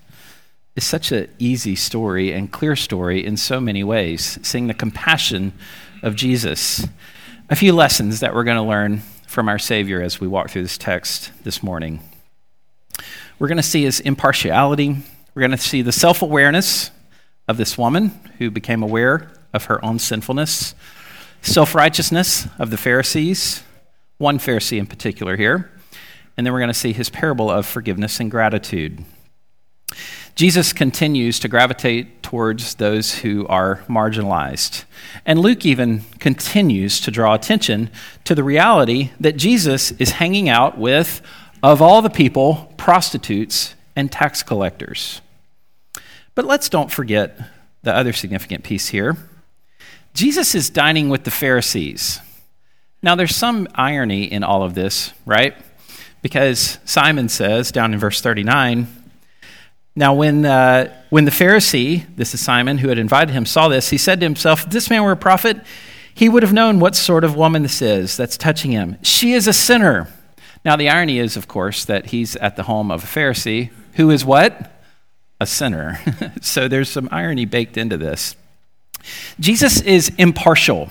It's 0.73 0.85
such 0.85 1.11
an 1.11 1.27
easy 1.37 1.75
story 1.75 2.31
and 2.31 2.49
clear 2.49 2.77
story 2.77 3.25
in 3.25 3.35
so 3.35 3.59
many 3.59 3.83
ways, 3.83 4.39
seeing 4.41 4.67
the 4.67 4.73
compassion 4.73 5.51
of 6.01 6.15
Jesus. 6.15 6.87
A 7.49 7.57
few 7.57 7.73
lessons 7.73 8.21
that 8.21 8.33
we're 8.33 8.45
going 8.45 8.57
to 8.57 8.63
learn 8.63 8.99
from 9.27 9.49
our 9.49 9.59
Savior 9.59 10.01
as 10.01 10.21
we 10.21 10.29
walk 10.29 10.49
through 10.49 10.61
this 10.61 10.77
text 10.77 11.31
this 11.43 11.61
morning. 11.61 11.99
We're 13.37 13.49
going 13.49 13.57
to 13.57 13.63
see 13.63 13.83
his 13.83 13.99
impartiality, 13.99 14.95
we're 15.35 15.41
going 15.41 15.51
to 15.51 15.57
see 15.57 15.81
the 15.81 15.91
self 15.91 16.21
awareness 16.21 16.91
of 17.49 17.57
this 17.57 17.77
woman 17.77 18.17
who 18.37 18.49
became 18.49 18.81
aware 18.81 19.29
of 19.53 19.65
her 19.65 19.83
own 19.83 19.99
sinfulness, 19.99 20.73
self 21.41 21.75
righteousness 21.75 22.47
of 22.57 22.69
the 22.69 22.77
Pharisees, 22.77 23.63
one 24.19 24.39
Pharisee 24.39 24.77
in 24.77 24.87
particular 24.87 25.35
here, 25.35 25.69
and 26.37 26.45
then 26.45 26.53
we're 26.53 26.59
going 26.59 26.69
to 26.69 26.73
see 26.73 26.93
his 26.93 27.09
parable 27.09 27.51
of 27.51 27.65
forgiveness 27.65 28.21
and 28.21 28.31
gratitude. 28.31 29.03
Jesus 30.41 30.73
continues 30.73 31.37
to 31.41 31.47
gravitate 31.47 32.23
towards 32.23 32.73
those 32.73 33.19
who 33.19 33.45
are 33.45 33.83
marginalized. 33.87 34.85
And 35.23 35.37
Luke 35.37 35.67
even 35.67 36.01
continues 36.17 36.99
to 37.01 37.11
draw 37.11 37.35
attention 37.35 37.91
to 38.23 38.33
the 38.33 38.43
reality 38.43 39.11
that 39.19 39.37
Jesus 39.37 39.91
is 39.91 40.13
hanging 40.13 40.49
out 40.49 40.79
with, 40.79 41.21
of 41.61 41.79
all 41.79 42.01
the 42.01 42.09
people, 42.09 42.73
prostitutes 42.75 43.75
and 43.95 44.11
tax 44.11 44.41
collectors. 44.41 45.21
But 46.33 46.45
let's 46.45 46.69
don't 46.69 46.91
forget 46.91 47.39
the 47.83 47.95
other 47.95 48.11
significant 48.11 48.63
piece 48.63 48.87
here. 48.87 49.17
Jesus 50.15 50.55
is 50.55 50.71
dining 50.71 51.09
with 51.09 51.23
the 51.23 51.29
Pharisees. 51.29 52.19
Now, 53.03 53.13
there's 53.13 53.35
some 53.35 53.67
irony 53.75 54.23
in 54.23 54.43
all 54.43 54.63
of 54.63 54.73
this, 54.73 55.13
right? 55.23 55.55
Because 56.23 56.79
Simon 56.83 57.29
says 57.29 57.71
down 57.71 57.93
in 57.93 57.99
verse 57.99 58.21
39 58.21 59.00
Now, 59.95 60.13
when, 60.13 60.45
uh, 60.45 60.93
when 61.09 61.25
the 61.25 61.31
Pharisee, 61.31 62.05
this 62.15 62.33
is 62.33 62.39
Simon, 62.39 62.77
who 62.77 62.87
had 62.87 62.97
invited 62.97 63.33
him, 63.33 63.45
saw 63.45 63.67
this, 63.67 63.89
he 63.89 63.97
said 63.97 64.21
to 64.21 64.25
himself, 64.25 64.65
If 64.65 64.69
this 64.71 64.89
man 64.89 65.03
were 65.03 65.11
a 65.11 65.17
prophet, 65.17 65.57
he 66.13 66.29
would 66.29 66.43
have 66.43 66.53
known 66.53 66.79
what 66.79 66.95
sort 66.95 67.23
of 67.23 67.35
woman 67.35 67.63
this 67.63 67.81
is 67.81 68.15
that's 68.15 68.37
touching 68.37 68.71
him. 68.71 68.97
She 69.01 69.33
is 69.33 69.47
a 69.47 69.53
sinner. 69.53 70.07
Now, 70.63 70.75
the 70.75 70.89
irony 70.89 71.19
is, 71.19 71.35
of 71.35 71.47
course, 71.47 71.83
that 71.85 72.07
he's 72.07 72.35
at 72.37 72.55
the 72.55 72.63
home 72.63 72.91
of 72.91 73.03
a 73.03 73.07
Pharisee 73.07 73.71
who 73.93 74.09
is 74.09 74.23
what? 74.23 74.71
A 75.39 75.45
sinner. 75.45 75.99
so 76.41 76.67
there's 76.67 76.89
some 76.89 77.09
irony 77.11 77.45
baked 77.45 77.77
into 77.77 77.97
this. 77.97 78.35
Jesus 79.39 79.81
is 79.81 80.11
impartial. 80.17 80.89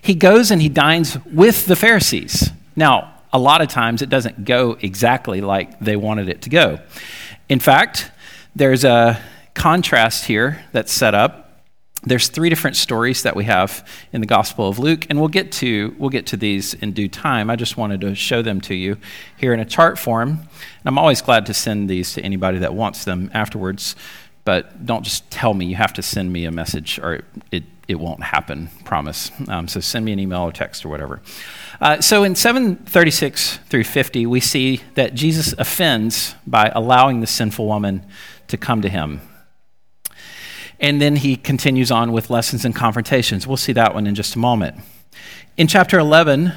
He 0.00 0.14
goes 0.14 0.50
and 0.50 0.62
he 0.62 0.68
dines 0.68 1.18
with 1.24 1.66
the 1.66 1.76
Pharisees. 1.76 2.50
Now, 2.76 3.14
a 3.32 3.38
lot 3.38 3.60
of 3.60 3.68
times 3.68 4.02
it 4.02 4.08
doesn't 4.08 4.44
go 4.44 4.76
exactly 4.80 5.40
like 5.40 5.78
they 5.80 5.96
wanted 5.96 6.28
it 6.28 6.42
to 6.42 6.50
go. 6.50 6.78
In 7.48 7.58
fact, 7.58 8.10
there's 8.58 8.82
a 8.82 9.20
contrast 9.54 10.24
here 10.24 10.64
that's 10.72 10.92
set 10.92 11.14
up. 11.14 11.62
There's 12.02 12.28
three 12.28 12.48
different 12.48 12.76
stories 12.76 13.22
that 13.22 13.36
we 13.36 13.44
have 13.44 13.88
in 14.12 14.20
the 14.20 14.26
gospel 14.26 14.68
of 14.68 14.78
luke 14.78 15.06
and 15.08 15.18
we'll 15.18 15.28
get 15.28 15.50
to 15.52 15.94
we'll 15.98 16.10
get 16.10 16.26
to 16.26 16.36
these 16.36 16.74
in 16.74 16.92
due 16.92 17.08
time. 17.08 17.50
I 17.50 17.56
just 17.56 17.76
wanted 17.76 18.00
to 18.02 18.14
show 18.14 18.42
them 18.42 18.60
to 18.62 18.74
you 18.74 18.96
here 19.36 19.52
in 19.52 19.60
a 19.60 19.64
chart 19.64 19.98
form 19.98 20.30
and 20.30 20.86
i'm 20.86 20.98
always 20.98 21.22
glad 21.22 21.46
to 21.46 21.54
send 21.54 21.88
these 21.88 22.12
to 22.14 22.22
anybody 22.22 22.58
that 22.58 22.74
wants 22.74 23.04
them 23.04 23.30
afterwards 23.34 23.96
but 24.48 24.86
don't 24.86 25.02
just 25.02 25.30
tell 25.30 25.52
me. 25.52 25.66
You 25.66 25.76
have 25.76 25.92
to 25.92 26.02
send 26.02 26.32
me 26.32 26.46
a 26.46 26.50
message 26.50 26.98
or 26.98 27.20
it, 27.52 27.64
it 27.86 27.96
won't 27.96 28.22
happen 28.22 28.70
promise. 28.82 29.30
Um, 29.46 29.68
so 29.68 29.78
send 29.78 30.06
me 30.06 30.12
an 30.12 30.18
email 30.18 30.40
or 30.40 30.52
text 30.52 30.86
or 30.86 30.88
whatever. 30.88 31.20
Uh, 31.82 32.00
so 32.00 32.24
in 32.24 32.34
736 32.34 33.58
through 33.68 33.84
50 33.84 34.24
we 34.24 34.40
see 34.40 34.80
that 34.94 35.14
jesus 35.14 35.52
offends 35.58 36.34
by 36.46 36.72
allowing 36.74 37.20
the 37.20 37.26
sinful 37.26 37.66
woman 37.66 38.04
to 38.48 38.56
come 38.56 38.82
to 38.82 38.88
him 38.88 39.20
and 40.80 41.00
then 41.00 41.16
he 41.16 41.36
continues 41.36 41.90
on 41.90 42.12
with 42.12 42.30
lessons 42.30 42.64
and 42.64 42.74
confrontations. 42.74 43.46
We'll 43.46 43.56
see 43.56 43.72
that 43.72 43.94
one 43.94 44.06
in 44.06 44.14
just 44.14 44.36
a 44.36 44.38
moment. 44.38 44.76
In 45.56 45.66
chapter 45.66 45.98
11, 45.98 46.52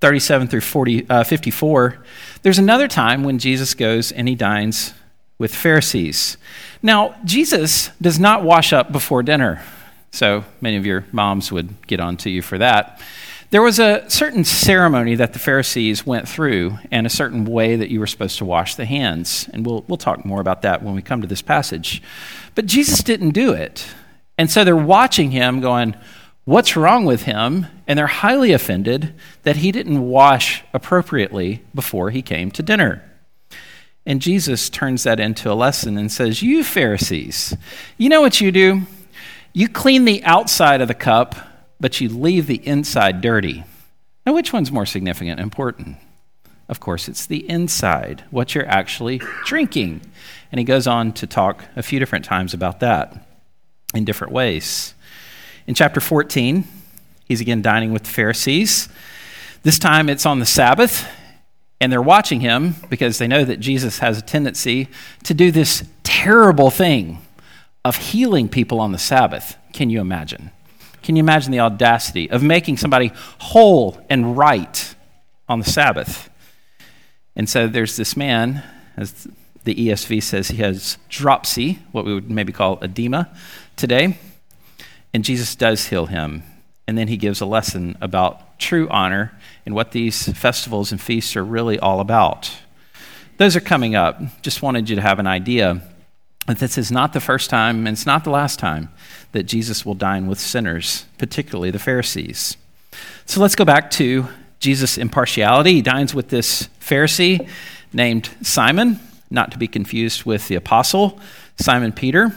37 0.00 0.48
through 0.48 0.60
40, 0.60 1.10
uh, 1.10 1.24
54, 1.24 2.04
there's 2.42 2.58
another 2.58 2.86
time 2.86 3.24
when 3.24 3.38
Jesus 3.38 3.74
goes 3.74 4.12
and 4.12 4.28
he 4.28 4.34
dines 4.34 4.94
with 5.38 5.52
Pharisees. 5.52 6.36
Now, 6.82 7.16
Jesus 7.24 7.90
does 8.00 8.20
not 8.20 8.44
wash 8.44 8.72
up 8.72 8.92
before 8.92 9.22
dinner. 9.22 9.62
So 10.12 10.44
many 10.60 10.76
of 10.76 10.86
your 10.86 11.04
moms 11.10 11.50
would 11.50 11.86
get 11.88 11.98
on 11.98 12.16
to 12.18 12.30
you 12.30 12.42
for 12.42 12.58
that. 12.58 13.00
There 13.54 13.62
was 13.62 13.78
a 13.78 14.04
certain 14.10 14.42
ceremony 14.42 15.14
that 15.14 15.32
the 15.32 15.38
Pharisees 15.38 16.04
went 16.04 16.28
through 16.28 16.76
and 16.90 17.06
a 17.06 17.08
certain 17.08 17.44
way 17.44 17.76
that 17.76 17.88
you 17.88 18.00
were 18.00 18.06
supposed 18.08 18.38
to 18.38 18.44
wash 18.44 18.74
the 18.74 18.84
hands. 18.84 19.48
And 19.52 19.64
we'll, 19.64 19.84
we'll 19.86 19.96
talk 19.96 20.24
more 20.24 20.40
about 20.40 20.62
that 20.62 20.82
when 20.82 20.96
we 20.96 21.02
come 21.02 21.20
to 21.20 21.28
this 21.28 21.40
passage. 21.40 22.02
But 22.56 22.66
Jesus 22.66 23.04
didn't 23.04 23.30
do 23.30 23.52
it. 23.52 23.86
And 24.36 24.50
so 24.50 24.64
they're 24.64 24.74
watching 24.74 25.30
him 25.30 25.60
going, 25.60 25.94
What's 26.42 26.76
wrong 26.76 27.04
with 27.04 27.22
him? 27.22 27.66
And 27.86 27.96
they're 27.96 28.08
highly 28.08 28.52
offended 28.52 29.14
that 29.44 29.58
he 29.58 29.70
didn't 29.70 30.02
wash 30.02 30.64
appropriately 30.72 31.62
before 31.76 32.10
he 32.10 32.22
came 32.22 32.50
to 32.50 32.62
dinner. 32.64 33.08
And 34.04 34.20
Jesus 34.20 34.68
turns 34.68 35.04
that 35.04 35.20
into 35.20 35.48
a 35.48 35.54
lesson 35.54 35.96
and 35.96 36.10
says, 36.10 36.42
You 36.42 36.64
Pharisees, 36.64 37.56
you 37.98 38.08
know 38.08 38.20
what 38.20 38.40
you 38.40 38.50
do? 38.50 38.82
You 39.52 39.68
clean 39.68 40.06
the 40.06 40.24
outside 40.24 40.80
of 40.80 40.88
the 40.88 40.94
cup, 40.94 41.36
but 41.84 42.00
you 42.00 42.08
leave 42.08 42.46
the 42.46 42.66
inside 42.66 43.20
dirty. 43.20 43.62
Now, 44.24 44.32
which 44.32 44.54
one's 44.54 44.72
more 44.72 44.86
significant 44.86 45.38
important? 45.38 45.98
Of 46.66 46.80
course, 46.80 47.08
it's 47.08 47.26
the 47.26 47.46
inside, 47.46 48.24
what 48.30 48.54
you're 48.54 48.66
actually 48.66 49.20
drinking. 49.44 50.00
And 50.50 50.58
he 50.58 50.64
goes 50.64 50.86
on 50.86 51.12
to 51.12 51.26
talk 51.26 51.66
a 51.76 51.82
few 51.82 51.98
different 51.98 52.24
times 52.24 52.54
about 52.54 52.80
that 52.80 53.26
in 53.94 54.06
different 54.06 54.32
ways. 54.32 54.94
In 55.66 55.74
chapter 55.74 56.00
14, 56.00 56.64
he's 57.26 57.42
again 57.42 57.60
dining 57.60 57.92
with 57.92 58.04
the 58.04 58.10
Pharisees. 58.10 58.88
This 59.62 59.78
time 59.78 60.08
it's 60.08 60.24
on 60.24 60.38
the 60.38 60.46
Sabbath, 60.46 61.06
and 61.82 61.92
they're 61.92 62.00
watching 62.00 62.40
him 62.40 62.76
because 62.88 63.18
they 63.18 63.28
know 63.28 63.44
that 63.44 63.60
Jesus 63.60 63.98
has 63.98 64.16
a 64.16 64.22
tendency 64.22 64.88
to 65.24 65.34
do 65.34 65.50
this 65.50 65.84
terrible 66.02 66.70
thing 66.70 67.18
of 67.84 67.96
healing 67.96 68.48
people 68.48 68.80
on 68.80 68.92
the 68.92 68.98
Sabbath. 68.98 69.58
Can 69.74 69.90
you 69.90 70.00
imagine? 70.00 70.50
Can 71.04 71.16
you 71.16 71.20
imagine 71.20 71.52
the 71.52 71.60
audacity 71.60 72.30
of 72.30 72.42
making 72.42 72.78
somebody 72.78 73.12
whole 73.38 74.02
and 74.08 74.38
right 74.38 74.94
on 75.50 75.58
the 75.58 75.64
Sabbath? 75.66 76.30
And 77.36 77.46
so 77.46 77.68
there's 77.68 77.98
this 77.98 78.16
man, 78.16 78.62
as 78.96 79.28
the 79.64 79.74
ESV 79.74 80.22
says, 80.22 80.48
he 80.48 80.62
has 80.62 80.96
dropsy, 81.10 81.80
what 81.92 82.06
we 82.06 82.14
would 82.14 82.30
maybe 82.30 82.54
call 82.54 82.82
edema 82.82 83.30
today. 83.76 84.16
And 85.12 85.24
Jesus 85.24 85.54
does 85.54 85.88
heal 85.88 86.06
him. 86.06 86.42
And 86.88 86.96
then 86.96 87.08
he 87.08 87.18
gives 87.18 87.42
a 87.42 87.46
lesson 87.46 87.98
about 88.00 88.58
true 88.58 88.88
honor 88.88 89.38
and 89.66 89.74
what 89.74 89.92
these 89.92 90.32
festivals 90.32 90.90
and 90.90 90.98
feasts 90.98 91.36
are 91.36 91.44
really 91.44 91.78
all 91.78 92.00
about. 92.00 92.50
Those 93.36 93.56
are 93.56 93.60
coming 93.60 93.94
up. 93.94 94.22
Just 94.40 94.62
wanted 94.62 94.88
you 94.88 94.96
to 94.96 95.02
have 95.02 95.18
an 95.18 95.26
idea 95.26 95.82
that 96.46 96.58
this 96.58 96.76
is 96.76 96.92
not 96.92 97.12
the 97.12 97.20
first 97.20 97.50
time 97.50 97.86
and 97.86 97.88
it's 97.88 98.06
not 98.06 98.24
the 98.24 98.30
last 98.30 98.58
time 98.58 98.90
that 99.32 99.44
Jesus 99.44 99.84
will 99.84 99.94
dine 99.94 100.26
with 100.26 100.38
sinners, 100.38 101.06
particularly 101.18 101.70
the 101.70 101.78
Pharisees. 101.78 102.56
So 103.26 103.40
let's 103.40 103.56
go 103.56 103.64
back 103.64 103.90
to 103.92 104.28
Jesus' 104.60 104.98
impartiality. 104.98 105.74
He 105.74 105.82
dines 105.82 106.14
with 106.14 106.28
this 106.28 106.68
Pharisee 106.80 107.48
named 107.92 108.30
Simon, 108.42 109.00
not 109.30 109.50
to 109.52 109.58
be 109.58 109.66
confused 109.66 110.24
with 110.24 110.48
the 110.48 110.54
apostle, 110.54 111.18
Simon 111.58 111.92
Peter. 111.92 112.34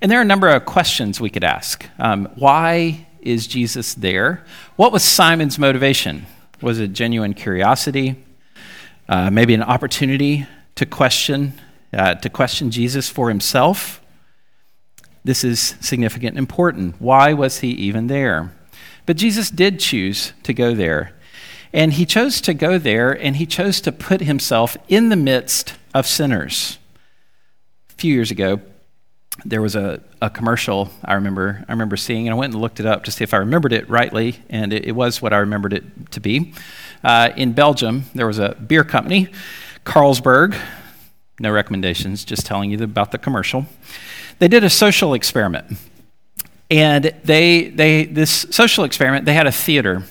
And 0.00 0.10
there 0.10 0.18
are 0.18 0.22
a 0.22 0.26
number 0.26 0.48
of 0.48 0.64
questions 0.64 1.20
we 1.20 1.30
could 1.30 1.44
ask. 1.44 1.84
Um, 1.98 2.28
why 2.36 3.06
is 3.20 3.46
Jesus 3.46 3.94
there? 3.94 4.44
What 4.76 4.92
was 4.92 5.02
Simon's 5.02 5.58
motivation? 5.58 6.26
Was 6.60 6.78
it 6.78 6.92
genuine 6.92 7.34
curiosity? 7.34 8.16
Uh, 9.08 9.30
maybe 9.30 9.54
an 9.54 9.62
opportunity 9.62 10.46
to 10.76 10.86
question, 10.86 11.52
uh, 11.92 12.14
to 12.14 12.28
question 12.28 12.70
Jesus 12.70 13.08
for 13.08 13.28
himself? 13.28 14.00
This 15.24 15.44
is 15.44 15.74
significant 15.80 16.30
and 16.30 16.38
important. 16.38 17.00
Why 17.00 17.32
was 17.32 17.60
he 17.60 17.68
even 17.70 18.06
there? 18.06 18.52
But 19.06 19.16
Jesus 19.16 19.50
did 19.50 19.80
choose 19.80 20.32
to 20.42 20.52
go 20.52 20.74
there. 20.74 21.14
And 21.72 21.92
he 21.94 22.06
chose 22.06 22.40
to 22.42 22.54
go 22.54 22.78
there 22.78 23.12
and 23.12 23.36
he 23.36 23.46
chose 23.46 23.80
to 23.82 23.92
put 23.92 24.22
himself 24.22 24.76
in 24.88 25.10
the 25.10 25.16
midst 25.16 25.74
of 25.92 26.06
sinners. 26.06 26.78
A 27.90 27.94
few 27.94 28.14
years 28.14 28.30
ago, 28.30 28.60
there 29.44 29.62
was 29.62 29.76
a, 29.76 30.02
a 30.20 30.30
commercial 30.30 30.90
I 31.04 31.14
remember 31.14 31.64
I 31.68 31.72
remember 31.72 31.96
seeing, 31.96 32.26
and 32.26 32.34
I 32.34 32.36
went 32.36 32.52
and 32.52 32.60
looked 32.60 32.80
it 32.80 32.86
up 32.86 33.04
to 33.04 33.10
see 33.10 33.22
if 33.22 33.32
I 33.32 33.38
remembered 33.38 33.72
it 33.72 33.88
rightly, 33.88 34.42
and 34.48 34.72
it, 34.72 34.86
it 34.86 34.92
was 34.92 35.22
what 35.22 35.32
I 35.32 35.38
remembered 35.38 35.72
it 35.72 36.10
to 36.12 36.20
be. 36.20 36.54
Uh, 37.04 37.30
in 37.36 37.52
Belgium, 37.52 38.04
there 38.14 38.26
was 38.26 38.38
a 38.38 38.54
beer 38.54 38.84
company, 38.84 39.28
Carlsberg. 39.84 40.58
No 41.38 41.50
recommendations, 41.50 42.24
just 42.24 42.46
telling 42.46 42.70
you 42.70 42.82
about 42.82 43.12
the 43.12 43.18
commercial. 43.18 43.66
They 44.38 44.48
did 44.48 44.64
a 44.64 44.70
social 44.70 45.14
experiment, 45.14 45.78
and 46.70 47.12
they 47.24 47.68
they 47.68 48.04
this 48.04 48.46
social 48.50 48.84
experiment 48.84 49.24
they 49.24 49.34
had 49.34 49.46
a 49.46 49.52
theater 49.52 50.04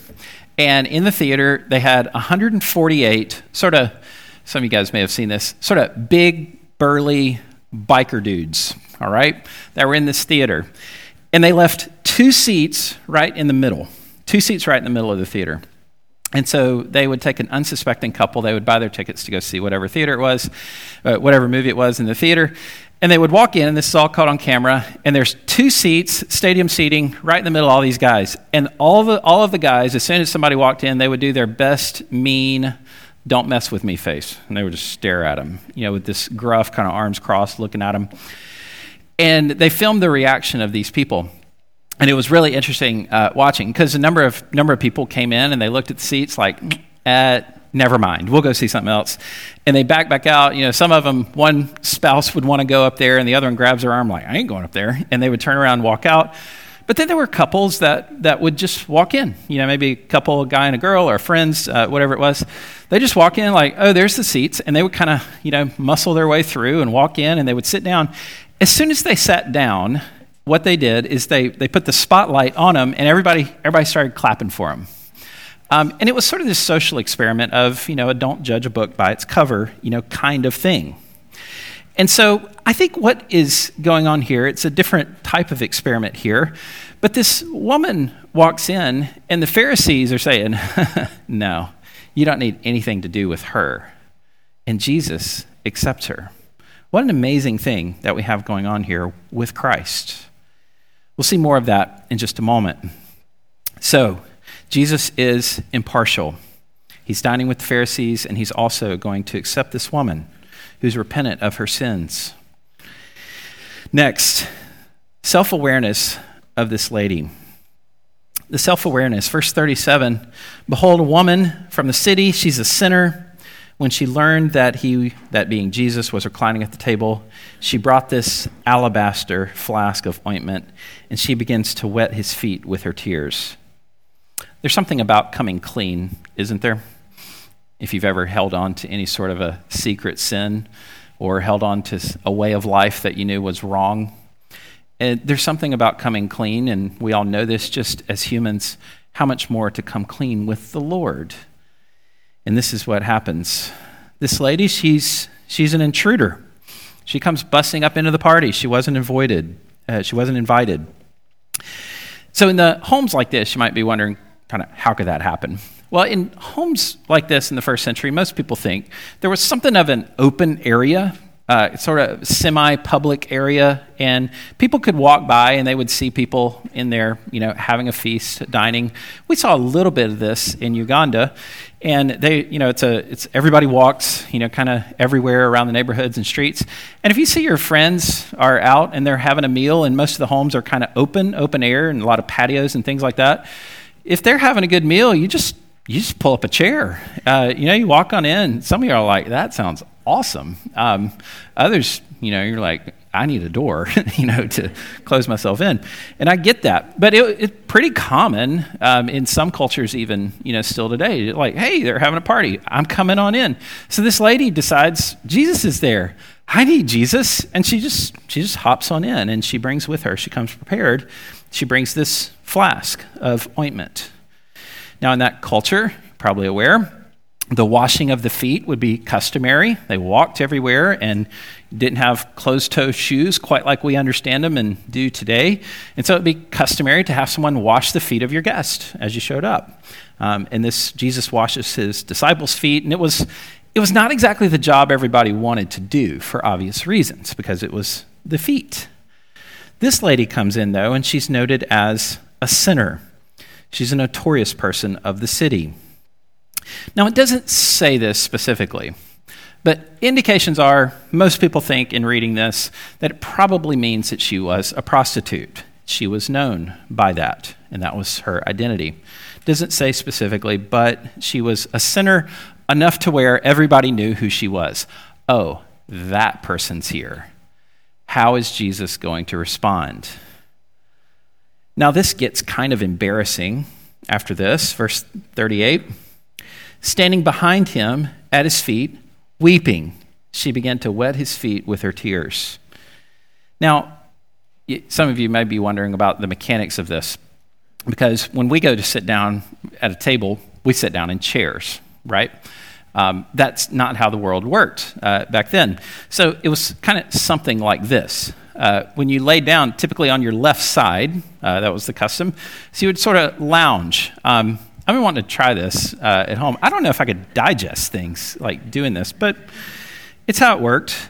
and 0.57 0.87
in 0.87 1.03
the 1.03 1.11
theater, 1.11 1.65
they 1.69 1.79
had 1.79 2.11
148 2.13 3.43
sort 3.51 3.75
of, 3.75 3.91
some 4.43 4.59
of 4.59 4.63
you 4.63 4.69
guys 4.69 4.91
may 4.91 5.01
have 5.01 5.11
seen 5.11 5.29
this, 5.29 5.53
sort 5.59 5.77
of 5.77 6.09
big, 6.09 6.57
burly 6.79 7.39
biker 7.73 8.23
dudes, 8.23 8.73
all 8.99 9.11
right, 9.11 9.45
that 9.75 9.87
were 9.87 9.93
in 9.93 10.05
this 10.05 10.23
theater. 10.23 10.65
And 11.31 11.43
they 11.43 11.53
left 11.53 11.89
two 12.03 12.31
seats 12.31 12.95
right 13.05 13.35
in 13.35 13.47
the 13.47 13.53
middle, 13.53 13.87
two 14.25 14.41
seats 14.41 14.65
right 14.65 14.77
in 14.77 14.83
the 14.83 14.89
middle 14.89 15.11
of 15.11 15.19
the 15.19 15.25
theater. 15.25 15.61
And 16.33 16.47
so 16.47 16.81
they 16.83 17.07
would 17.07 17.21
take 17.21 17.39
an 17.39 17.47
unsuspecting 17.49 18.11
couple, 18.11 18.41
they 18.41 18.53
would 18.53 18.65
buy 18.65 18.79
their 18.79 18.89
tickets 18.89 19.23
to 19.23 19.31
go 19.31 19.39
see 19.39 19.59
whatever 19.59 19.87
theater 19.87 20.13
it 20.13 20.19
was, 20.19 20.49
uh, 21.05 21.15
whatever 21.15 21.47
movie 21.47 21.69
it 21.69 21.77
was 21.77 22.01
in 22.01 22.05
the 22.05 22.15
theater, 22.15 22.53
and 23.01 23.11
they 23.11 23.17
would 23.17 23.31
walk 23.31 23.55
in, 23.55 23.67
and 23.67 23.77
this 23.77 23.87
is 23.87 23.95
all 23.95 24.09
caught 24.09 24.27
on 24.27 24.39
camera, 24.39 24.83
and 25.05 25.15
there's 25.15 25.35
two 25.45 25.69
seats, 25.69 26.23
stadium 26.33 26.67
seating, 26.67 27.15
right 27.21 27.37
in 27.37 27.45
the 27.45 27.51
middle 27.51 27.69
of 27.69 27.75
all 27.75 27.81
these 27.81 27.99
guys. 27.99 28.35
And 28.51 28.69
all 28.79 29.03
the, 29.03 29.21
all 29.21 29.43
of 29.43 29.51
the 29.51 29.59
guys, 29.59 29.93
as 29.93 30.03
soon 30.03 30.19
as 30.19 30.31
somebody 30.31 30.55
walked 30.55 30.83
in, 30.83 30.97
they 30.97 31.07
would 31.07 31.19
do 31.19 31.31
their 31.31 31.45
best 31.45 32.11
mean, 32.11 32.75
don't 33.27 33.47
mess 33.47 33.71
with 33.71 33.83
me 33.83 33.97
face. 33.97 34.37
And 34.47 34.57
they 34.57 34.63
would 34.63 34.71
just 34.71 34.87
stare 34.89 35.23
at 35.23 35.37
him, 35.37 35.59
you 35.75 35.83
know, 35.83 35.93
with 35.93 36.05
this 36.05 36.27
gruff, 36.27 36.71
kind 36.71 36.87
of 36.87 36.93
arms 36.93 37.19
crossed, 37.19 37.59
looking 37.59 37.83
at 37.83 37.93
him. 37.93 38.09
And 39.19 39.51
they 39.51 39.69
filmed 39.69 40.01
the 40.01 40.09
reaction 40.09 40.61
of 40.61 40.71
these 40.71 40.89
people. 40.89 41.29
And 41.99 42.09
it 42.09 42.13
was 42.13 42.29
really 42.29 42.53
interesting 42.53 43.09
uh, 43.09 43.31
watching 43.35 43.71
because 43.71 43.95
a 43.95 43.99
number 43.99 44.23
of, 44.23 44.53
number 44.53 44.73
of 44.73 44.79
people 44.79 45.05
came 45.05 45.33
in 45.33 45.51
and 45.51 45.61
they 45.61 45.69
looked 45.69 45.89
at 45.89 45.97
the 45.97 46.03
seats 46.03 46.37
like, 46.37 46.61
eh, 47.05 47.41
never 47.73 47.97
mind, 47.97 48.29
we'll 48.29 48.41
go 48.41 48.53
see 48.53 48.67
something 48.67 48.89
else. 48.89 49.17
And 49.65 49.75
they 49.75 49.83
back 49.83 50.09
back 50.09 50.25
out. 50.25 50.55
You 50.55 50.65
know, 50.65 50.71
some 50.71 50.91
of 50.91 51.03
them, 51.03 51.25
one 51.33 51.71
spouse 51.83 52.35
would 52.35 52.45
want 52.45 52.61
to 52.61 52.65
go 52.65 52.85
up 52.85 52.97
there, 52.97 53.17
and 53.17 53.27
the 53.27 53.35
other 53.35 53.47
one 53.47 53.55
grabs 53.55 53.83
her 53.83 53.91
arm, 53.91 54.09
like, 54.09 54.25
I 54.25 54.37
ain't 54.37 54.47
going 54.47 54.63
up 54.63 54.71
there. 54.71 54.99
And 55.11 55.21
they 55.21 55.29
would 55.29 55.41
turn 55.41 55.57
around 55.57 55.75
and 55.75 55.83
walk 55.83 56.05
out. 56.05 56.33
But 56.85 56.95
then 56.95 57.09
there 57.09 57.17
were 57.17 57.27
couples 57.27 57.79
that, 57.79 58.23
that 58.23 58.39
would 58.39 58.57
just 58.57 58.87
walk 58.87 59.13
in. 59.13 59.35
You 59.49 59.57
know, 59.57 59.67
maybe 59.67 59.91
a 59.91 59.95
couple, 59.95 60.41
a 60.41 60.47
guy 60.47 60.67
and 60.67 60.75
a 60.75 60.79
girl, 60.79 61.09
or 61.09 61.19
friends, 61.19 61.67
uh, 61.67 61.87
whatever 61.87 62.13
it 62.13 62.19
was. 62.19 62.45
They 62.89 62.99
just 62.99 63.15
walk 63.15 63.37
in, 63.37 63.51
like, 63.51 63.75
oh, 63.77 63.91
there's 63.91 64.15
the 64.15 64.23
seats. 64.23 64.61
And 64.61 64.75
they 64.75 64.83
would 64.83 64.93
kind 64.93 65.09
of, 65.09 65.27
you 65.43 65.51
know, 65.51 65.69
muscle 65.77 66.13
their 66.13 66.27
way 66.27 66.43
through 66.43 66.81
and 66.81 66.93
walk 66.93 67.19
in, 67.19 67.37
and 67.37 67.47
they 67.47 67.53
would 67.53 67.65
sit 67.65 67.83
down. 67.83 68.13
As 68.61 68.69
soon 68.69 68.89
as 68.89 69.03
they 69.03 69.15
sat 69.15 69.51
down, 69.51 70.01
what 70.47 70.63
they 70.63 70.77
did 70.77 71.05
is 71.05 71.27
they, 71.27 71.49
they 71.49 71.67
put 71.67 71.85
the 71.85 71.93
spotlight 71.93 72.55
on 72.55 72.75
him, 72.75 72.93
and 72.97 73.07
everybody, 73.07 73.43
everybody 73.59 73.85
started 73.85 74.15
clapping 74.15 74.49
for 74.49 74.71
him. 74.71 74.87
Um, 75.69 75.93
and 75.99 76.07
it 76.07 76.15
was 76.15 76.25
sort 76.25 76.41
of 76.41 76.47
this 76.47 76.59
social 76.59 76.97
experiment 76.97 77.53
of, 77.53 77.87
you 77.89 77.95
know, 77.95 78.09
a 78.09 78.13
don't 78.13 78.41
judge 78.41 78.65
a 78.65 78.69
book 78.69 78.95
by 78.95 79.11
its 79.11 79.25
cover, 79.25 79.73
you 79.81 79.89
know, 79.89 80.01
kind 80.03 80.45
of 80.45 80.55
thing. 80.55 80.95
And 81.97 82.09
so 82.09 82.49
I 82.65 82.73
think 82.73 82.95
what 82.95 83.25
is 83.29 83.71
going 83.81 84.07
on 84.07 84.21
here, 84.21 84.47
it's 84.47 84.63
a 84.65 84.69
different 84.69 85.23
type 85.23 85.51
of 85.51 85.61
experiment 85.61 86.15
here. 86.15 86.53
But 87.01 87.13
this 87.13 87.43
woman 87.47 88.11
walks 88.33 88.69
in, 88.69 89.09
and 89.29 89.41
the 89.41 89.47
Pharisees 89.47 90.13
are 90.13 90.19
saying, 90.19 90.55
No, 91.27 91.69
you 92.13 92.23
don't 92.23 92.39
need 92.39 92.59
anything 92.63 93.01
to 93.01 93.09
do 93.09 93.27
with 93.27 93.41
her. 93.43 93.91
And 94.65 94.79
Jesus 94.79 95.45
accepts 95.65 96.07
her. 96.07 96.31
What 96.89 97.03
an 97.03 97.09
amazing 97.09 97.57
thing 97.57 97.97
that 98.01 98.15
we 98.15 98.23
have 98.23 98.45
going 98.45 98.65
on 98.65 98.83
here 98.83 99.13
with 99.31 99.53
Christ. 99.53 100.26
We'll 101.17 101.25
see 101.25 101.37
more 101.37 101.57
of 101.57 101.65
that 101.65 102.05
in 102.09 102.19
just 102.19 102.37
a 102.37 102.43
moment. 102.43 102.77
So, 103.81 104.21
Jesus 104.69 105.11
is 105.17 105.61
impartial. 105.73 106.35
He's 107.03 107.21
dining 107.21 107.47
with 107.47 107.57
the 107.57 107.63
Pharisees, 107.63 108.25
and 108.25 108.37
he's 108.37 108.51
also 108.51 108.97
going 108.97 109.23
to 109.25 109.37
accept 109.37 109.71
this 109.71 109.91
woman 109.91 110.27
who's 110.81 110.95
repentant 110.95 111.41
of 111.41 111.55
her 111.55 111.65
sins. 111.65 112.33
Next, 113.91 114.47
self 115.23 115.51
awareness 115.51 116.17
of 116.55 116.69
this 116.69 116.91
lady. 116.91 117.29
The 118.49 118.57
self 118.57 118.85
awareness, 118.85 119.27
verse 119.27 119.51
37 119.51 120.31
Behold, 120.69 120.99
a 120.99 121.03
woman 121.03 121.67
from 121.69 121.87
the 121.87 121.93
city, 121.93 122.31
she's 122.31 122.59
a 122.59 122.65
sinner. 122.65 123.26
When 123.77 123.91
she 123.91 124.07
learned 124.07 124.53
that 124.53 124.77
he, 124.77 125.13
that 125.29 125.49
being 125.49 125.69
Jesus, 125.69 126.11
was 126.11 126.25
reclining 126.25 126.63
at 126.63 126.71
the 126.71 126.77
table, 126.77 127.23
she 127.59 127.77
brought 127.77 128.09
this 128.09 128.47
alabaster 128.65 129.47
flask 129.53 130.07
of 130.07 130.19
ointment 130.25 130.67
and 131.09 131.19
she 131.19 131.35
begins 131.35 131.75
to 131.75 131.87
wet 131.87 132.13
his 132.13 132.33
feet 132.33 132.65
with 132.65 132.83
her 132.83 132.93
tears. 132.93 133.55
There's 134.61 134.73
something 134.73 134.99
about 134.99 135.31
coming 135.31 135.59
clean, 135.59 136.17
isn't 136.35 136.63
there? 136.63 136.81
If 137.79 137.93
you've 137.93 138.05
ever 138.05 138.25
held 138.25 138.55
on 138.55 138.73
to 138.75 138.87
any 138.87 139.05
sort 139.05 139.29
of 139.29 139.39
a 139.39 139.63
secret 139.69 140.17
sin 140.17 140.67
or 141.19 141.41
held 141.41 141.61
on 141.61 141.83
to 141.83 141.99
a 142.25 142.31
way 142.31 142.53
of 142.53 142.65
life 142.65 143.03
that 143.03 143.15
you 143.15 143.25
knew 143.25 143.41
was 143.41 143.63
wrong, 143.63 144.11
and 144.99 145.21
there's 145.23 145.43
something 145.43 145.73
about 145.73 145.99
coming 145.99 146.27
clean, 146.27 146.67
and 146.67 146.99
we 146.99 147.13
all 147.13 147.23
know 147.23 147.45
this 147.45 147.69
just 147.69 148.01
as 148.09 148.23
humans, 148.23 148.77
how 149.13 149.25
much 149.25 149.49
more 149.49 149.69
to 149.69 149.81
come 149.83 150.05
clean 150.05 150.47
with 150.47 150.71
the 150.71 150.81
Lord. 150.81 151.35
And 152.47 152.57
this 152.57 152.71
is 152.71 152.87
what 152.87 153.03
happens. 153.03 153.73
This 154.19 154.39
lady, 154.39 154.69
she's, 154.69 155.27
she's 155.49 155.73
an 155.73 155.81
intruder. 155.81 156.41
She 157.03 157.19
comes 157.19 157.43
busting 157.43 157.83
up 157.83 157.97
into 157.97 158.09
the 158.09 158.19
party. 158.19 158.53
She 158.53 158.67
wasn't 158.67 158.95
invited. 158.95 159.59
Uh, 159.85 160.01
she 160.01 160.15
wasn't 160.15 160.37
invited. 160.37 160.87
So 162.31 162.47
in 162.47 162.55
the 162.55 162.79
homes 162.83 163.13
like 163.13 163.31
this, 163.31 163.53
you 163.53 163.59
might 163.59 163.73
be 163.73 163.83
wondering, 163.83 164.15
kind 164.47 164.63
of, 164.63 164.69
how 164.69 164.93
could 164.93 165.07
that 165.07 165.21
happen? 165.21 165.59
Well, 165.91 166.05
in 166.05 166.31
homes 166.37 166.95
like 167.09 167.27
this 167.27 167.51
in 167.51 167.57
the 167.57 167.61
first 167.61 167.83
century, 167.83 168.11
most 168.11 168.37
people 168.37 168.55
think 168.55 168.91
there 169.19 169.29
was 169.29 169.41
something 169.41 169.75
of 169.75 169.89
an 169.89 170.09
open 170.17 170.61
area 170.61 171.17
uh, 171.49 171.77
sort 171.77 171.99
of 171.99 172.27
semi-public 172.27 173.31
area, 173.31 173.87
and 173.99 174.29
people 174.57 174.79
could 174.79 174.95
walk 174.95 175.27
by 175.27 175.53
and 175.53 175.65
they 175.65 175.75
would 175.75 175.89
see 175.89 176.11
people 176.11 176.61
in 176.73 176.89
there, 176.89 177.17
you 177.31 177.39
know, 177.39 177.53
having 177.53 177.87
a 177.87 177.91
feast, 177.93 178.49
dining. 178.51 178.91
We 179.29 179.37
saw 179.37 179.55
a 179.55 179.57
little 179.57 179.91
bit 179.91 180.09
of 180.09 180.19
this 180.19 180.55
in 180.55 180.75
Uganda, 180.75 181.33
and 181.81 182.09
they, 182.11 182.43
you 182.45 182.59
know, 182.59 182.67
it's 182.67 182.83
a, 182.83 182.97
it's 183.09 183.29
everybody 183.33 183.65
walks, 183.65 184.25
you 184.33 184.39
know, 184.39 184.49
kind 184.49 184.67
of 184.67 184.83
everywhere 184.99 185.49
around 185.49 185.67
the 185.67 185.73
neighborhoods 185.73 186.17
and 186.17 186.25
streets. 186.25 186.65
And 187.01 187.11
if 187.11 187.17
you 187.17 187.25
see 187.25 187.43
your 187.43 187.57
friends 187.57 188.25
are 188.37 188.59
out 188.59 188.93
and 188.93 189.07
they're 189.07 189.17
having 189.17 189.45
a 189.45 189.49
meal, 189.49 189.85
and 189.85 189.95
most 189.95 190.13
of 190.13 190.19
the 190.19 190.27
homes 190.27 190.53
are 190.53 190.61
kind 190.61 190.83
of 190.83 190.89
open, 190.97 191.33
open 191.33 191.63
air, 191.63 191.89
and 191.89 192.01
a 192.01 192.05
lot 192.05 192.19
of 192.19 192.27
patios 192.27 192.75
and 192.75 192.83
things 192.83 193.01
like 193.01 193.15
that, 193.15 193.45
if 194.03 194.21
they're 194.21 194.37
having 194.37 194.63
a 194.65 194.67
good 194.67 194.83
meal, 194.83 195.15
you 195.15 195.27
just 195.27 195.55
you 195.87 196.01
just 196.01 196.19
pull 196.19 196.33
up 196.33 196.43
a 196.43 196.49
chair. 196.49 197.01
Uh, 197.25 197.53
you 197.55 197.65
know, 197.65 197.73
you 197.73 197.87
walk 197.87 198.11
on 198.11 198.25
in. 198.25 198.61
Some 198.61 198.83
of 198.83 198.89
you 198.89 198.93
are 198.93 199.05
like, 199.05 199.27
that 199.27 199.53
sounds 199.53 199.83
awesome. 200.07 200.55
Um, 200.73 201.11
others, 201.55 202.01
you 202.21 202.31
know, 202.31 202.41
you're 202.41 202.61
like, 202.61 202.95
I 203.13 203.25
need 203.25 203.43
a 203.43 203.49
door, 203.49 203.89
you 204.15 204.25
know, 204.25 204.47
to 204.47 204.71
close 205.03 205.27
myself 205.27 205.59
in. 205.59 205.83
And 206.17 206.29
I 206.29 206.37
get 206.37 206.61
that. 206.61 206.99
But 206.99 207.13
it, 207.13 207.41
it's 207.41 207.57
pretty 207.67 207.89
common 207.89 208.65
um, 208.79 209.09
in 209.09 209.25
some 209.25 209.51
cultures, 209.51 209.95
even, 209.95 210.31
you 210.43 210.53
know, 210.53 210.61
still 210.61 210.89
today. 210.89 211.33
Like, 211.33 211.55
hey, 211.55 211.83
they're 211.83 211.99
having 211.99 212.17
a 212.17 212.21
party. 212.21 212.59
I'm 212.67 212.85
coming 212.85 213.19
on 213.19 213.35
in. 213.35 213.57
So 213.89 214.01
this 214.01 214.19
lady 214.19 214.49
decides 214.49 215.17
Jesus 215.25 215.65
is 215.65 215.81
there. 215.81 216.15
I 216.47 216.63
need 216.63 216.87
Jesus. 216.87 217.45
And 217.53 217.65
she 217.65 217.79
just, 217.79 218.15
she 218.29 218.41
just 218.41 218.57
hops 218.57 218.91
on 218.91 219.03
in 219.03 219.27
and 219.29 219.43
she 219.43 219.57
brings 219.57 219.87
with 219.87 220.03
her, 220.03 220.15
she 220.15 220.29
comes 220.29 220.55
prepared. 220.55 221.09
She 221.51 221.65
brings 221.65 221.93
this 221.93 222.31
flask 222.43 223.03
of 223.19 223.49
ointment. 223.59 224.09
Now, 225.01 225.11
in 225.13 225.19
that 225.19 225.41
culture, 225.41 225.93
probably 226.17 226.47
aware, 226.47 227.06
the 227.49 227.65
washing 227.65 228.11
of 228.11 228.23
the 228.23 228.29
feet 228.29 228.67
would 228.67 228.79
be 228.79 228.97
customary. 228.97 229.77
They 229.87 229.97
walked 229.97 230.41
everywhere 230.41 231.01
and 231.01 231.27
didn't 231.75 231.97
have 231.97 232.29
closed 232.35 232.71
toe 232.71 232.91
shoes 232.91 233.39
quite 233.39 233.65
like 233.65 233.83
we 233.83 233.95
understand 233.95 234.43
them 234.43 234.57
and 234.57 234.77
do 234.91 235.09
today. 235.09 235.61
And 235.95 236.05
so 236.05 236.13
it'd 236.13 236.25
be 236.25 236.33
customary 236.33 237.03
to 237.05 237.13
have 237.13 237.29
someone 237.29 237.61
wash 237.61 237.93
the 237.93 237.99
feet 237.99 238.21
of 238.21 238.33
your 238.33 238.41
guest 238.41 238.95
as 238.99 239.15
you 239.15 239.21
showed 239.21 239.45
up. 239.45 239.81
Um, 240.19 240.47
and 240.51 240.63
this, 240.63 240.91
Jesus 240.91 241.31
washes 241.31 241.75
his 241.75 242.03
disciples' 242.03 242.55
feet, 242.55 242.83
and 242.83 242.91
it 242.91 242.99
was, 242.99 243.25
it 243.75 243.79
was 243.79 243.91
not 243.91 244.11
exactly 244.11 244.47
the 244.47 244.57
job 244.57 244.91
everybody 244.91 245.31
wanted 245.31 245.71
to 245.71 245.81
do 245.81 246.19
for 246.19 246.45
obvious 246.45 246.87
reasons, 246.87 247.33
because 247.33 247.63
it 247.63 247.71
was 247.71 248.05
the 248.25 248.37
feet. 248.37 248.87
This 249.79 250.01
lady 250.01 250.25
comes 250.25 250.57
in, 250.57 250.71
though, 250.71 250.93
and 250.93 251.05
she's 251.05 251.29
noted 251.29 251.63
as 251.69 252.17
a 252.41 252.47
sinner. 252.47 252.99
She's 253.69 253.93
a 253.93 253.95
notorious 253.95 254.53
person 254.53 254.95
of 254.97 255.19
the 255.19 255.27
city. 255.27 255.73
Now, 256.95 257.07
it 257.07 257.15
doesn't 257.15 257.49
say 257.49 257.97
this 257.97 258.19
specifically, 258.19 258.93
but 259.63 259.91
indications 260.01 260.59
are 260.59 260.93
most 261.11 261.41
people 261.41 261.61
think 261.61 261.93
in 261.93 262.05
reading 262.05 262.35
this 262.35 262.71
that 262.99 263.11
it 263.11 263.21
probably 263.21 263.75
means 263.75 264.09
that 264.09 264.21
she 264.21 264.39
was 264.39 264.73
a 264.77 264.81
prostitute. 264.81 265.63
She 265.85 266.07
was 266.07 266.29
known 266.29 266.77
by 266.89 267.13
that, 267.13 267.55
and 267.71 267.81
that 267.81 267.95
was 267.95 268.19
her 268.19 268.47
identity. 268.47 269.01
Doesn't 269.45 269.71
say 269.71 269.91
specifically, 269.91 270.57
but 270.57 270.99
she 271.19 271.41
was 271.41 271.67
a 271.73 271.79
sinner 271.79 272.27
enough 272.69 272.99
to 272.99 273.11
where 273.11 273.43
everybody 273.45 273.91
knew 273.91 274.13
who 274.13 274.29
she 274.29 274.47
was. 274.47 274.85
Oh, 275.29 275.61
that 275.87 276.43
person's 276.43 276.89
here. 276.89 277.31
How 278.07 278.35
is 278.35 278.51
Jesus 278.51 278.97
going 278.97 279.25
to 279.25 279.37
respond? 279.37 280.09
Now, 281.75 281.91
this 281.91 282.13
gets 282.13 282.41
kind 282.41 282.73
of 282.73 282.81
embarrassing 282.81 283.65
after 284.09 284.33
this. 284.33 284.73
Verse 284.73 285.03
38 285.35 285.83
Standing 286.81 287.23
behind 287.23 287.69
him 287.69 288.09
at 288.31 288.45
his 288.45 288.61
feet, 288.61 288.95
weeping, 289.39 289.97
she 290.31 290.51
began 290.51 290.79
to 290.79 290.91
wet 290.91 291.15
his 291.15 291.37
feet 291.37 291.67
with 291.67 291.81
her 291.81 291.91
tears. 291.91 292.59
Now, 293.59 293.97
some 294.87 295.09
of 295.09 295.17
you 295.17 295.29
may 295.29 295.43
be 295.43 295.59
wondering 295.59 295.93
about 295.93 296.21
the 296.21 296.27
mechanics 296.27 296.77
of 296.77 296.87
this, 296.87 297.17
because 297.85 298.25
when 298.33 298.49
we 298.49 298.59
go 298.59 298.75
to 298.75 298.83
sit 298.83 299.05
down 299.05 299.43
at 299.81 299.91
a 299.91 299.95
table, 299.95 300.39
we 300.63 300.73
sit 300.73 300.91
down 300.93 301.09
in 301.09 301.19
chairs, 301.19 301.79
right? 302.05 302.31
Um, 302.93 303.25
that's 303.33 303.71
not 303.71 303.95
how 303.95 304.09
the 304.09 304.17
world 304.17 304.43
worked 304.43 304.95
uh, 305.01 305.25
back 305.25 305.51
then. 305.51 305.79
So 306.09 306.37
it 306.43 306.49
was 306.49 306.75
kind 306.81 306.99
of 306.99 307.13
something 307.13 307.59
like 307.59 307.83
this. 307.83 308.33
Uh, 308.55 308.83
when 308.95 309.07
you 309.07 309.23
lay 309.23 309.39
down, 309.39 309.77
typically 309.77 310.09
on 310.09 310.21
your 310.21 310.31
left 310.31 310.61
side, 310.61 311.21
uh, 311.43 311.59
that 311.59 311.71
was 311.71 311.85
the 311.85 311.93
custom, 311.93 312.33
so 312.71 312.85
you 312.85 312.89
would 312.89 312.99
sort 312.99 313.15
of 313.15 313.39
lounge. 313.39 314.11
Um, 314.23 314.59
I've 314.87 314.95
been 314.95 315.03
wanting 315.03 315.23
to 315.25 315.29
try 315.29 315.53
this 315.53 315.93
uh, 315.95 316.25
at 316.29 316.37
home. 316.37 316.57
I 316.61 316.69
don't 316.69 316.81
know 316.81 316.89
if 316.89 317.01
I 317.01 317.05
could 317.05 317.33
digest 317.33 317.91
things 317.91 318.37
like 318.39 318.71
doing 318.71 318.93
this, 318.93 319.11
but 319.11 319.35
it's 320.27 320.39
how 320.39 320.55
it 320.55 320.61
worked. 320.61 321.09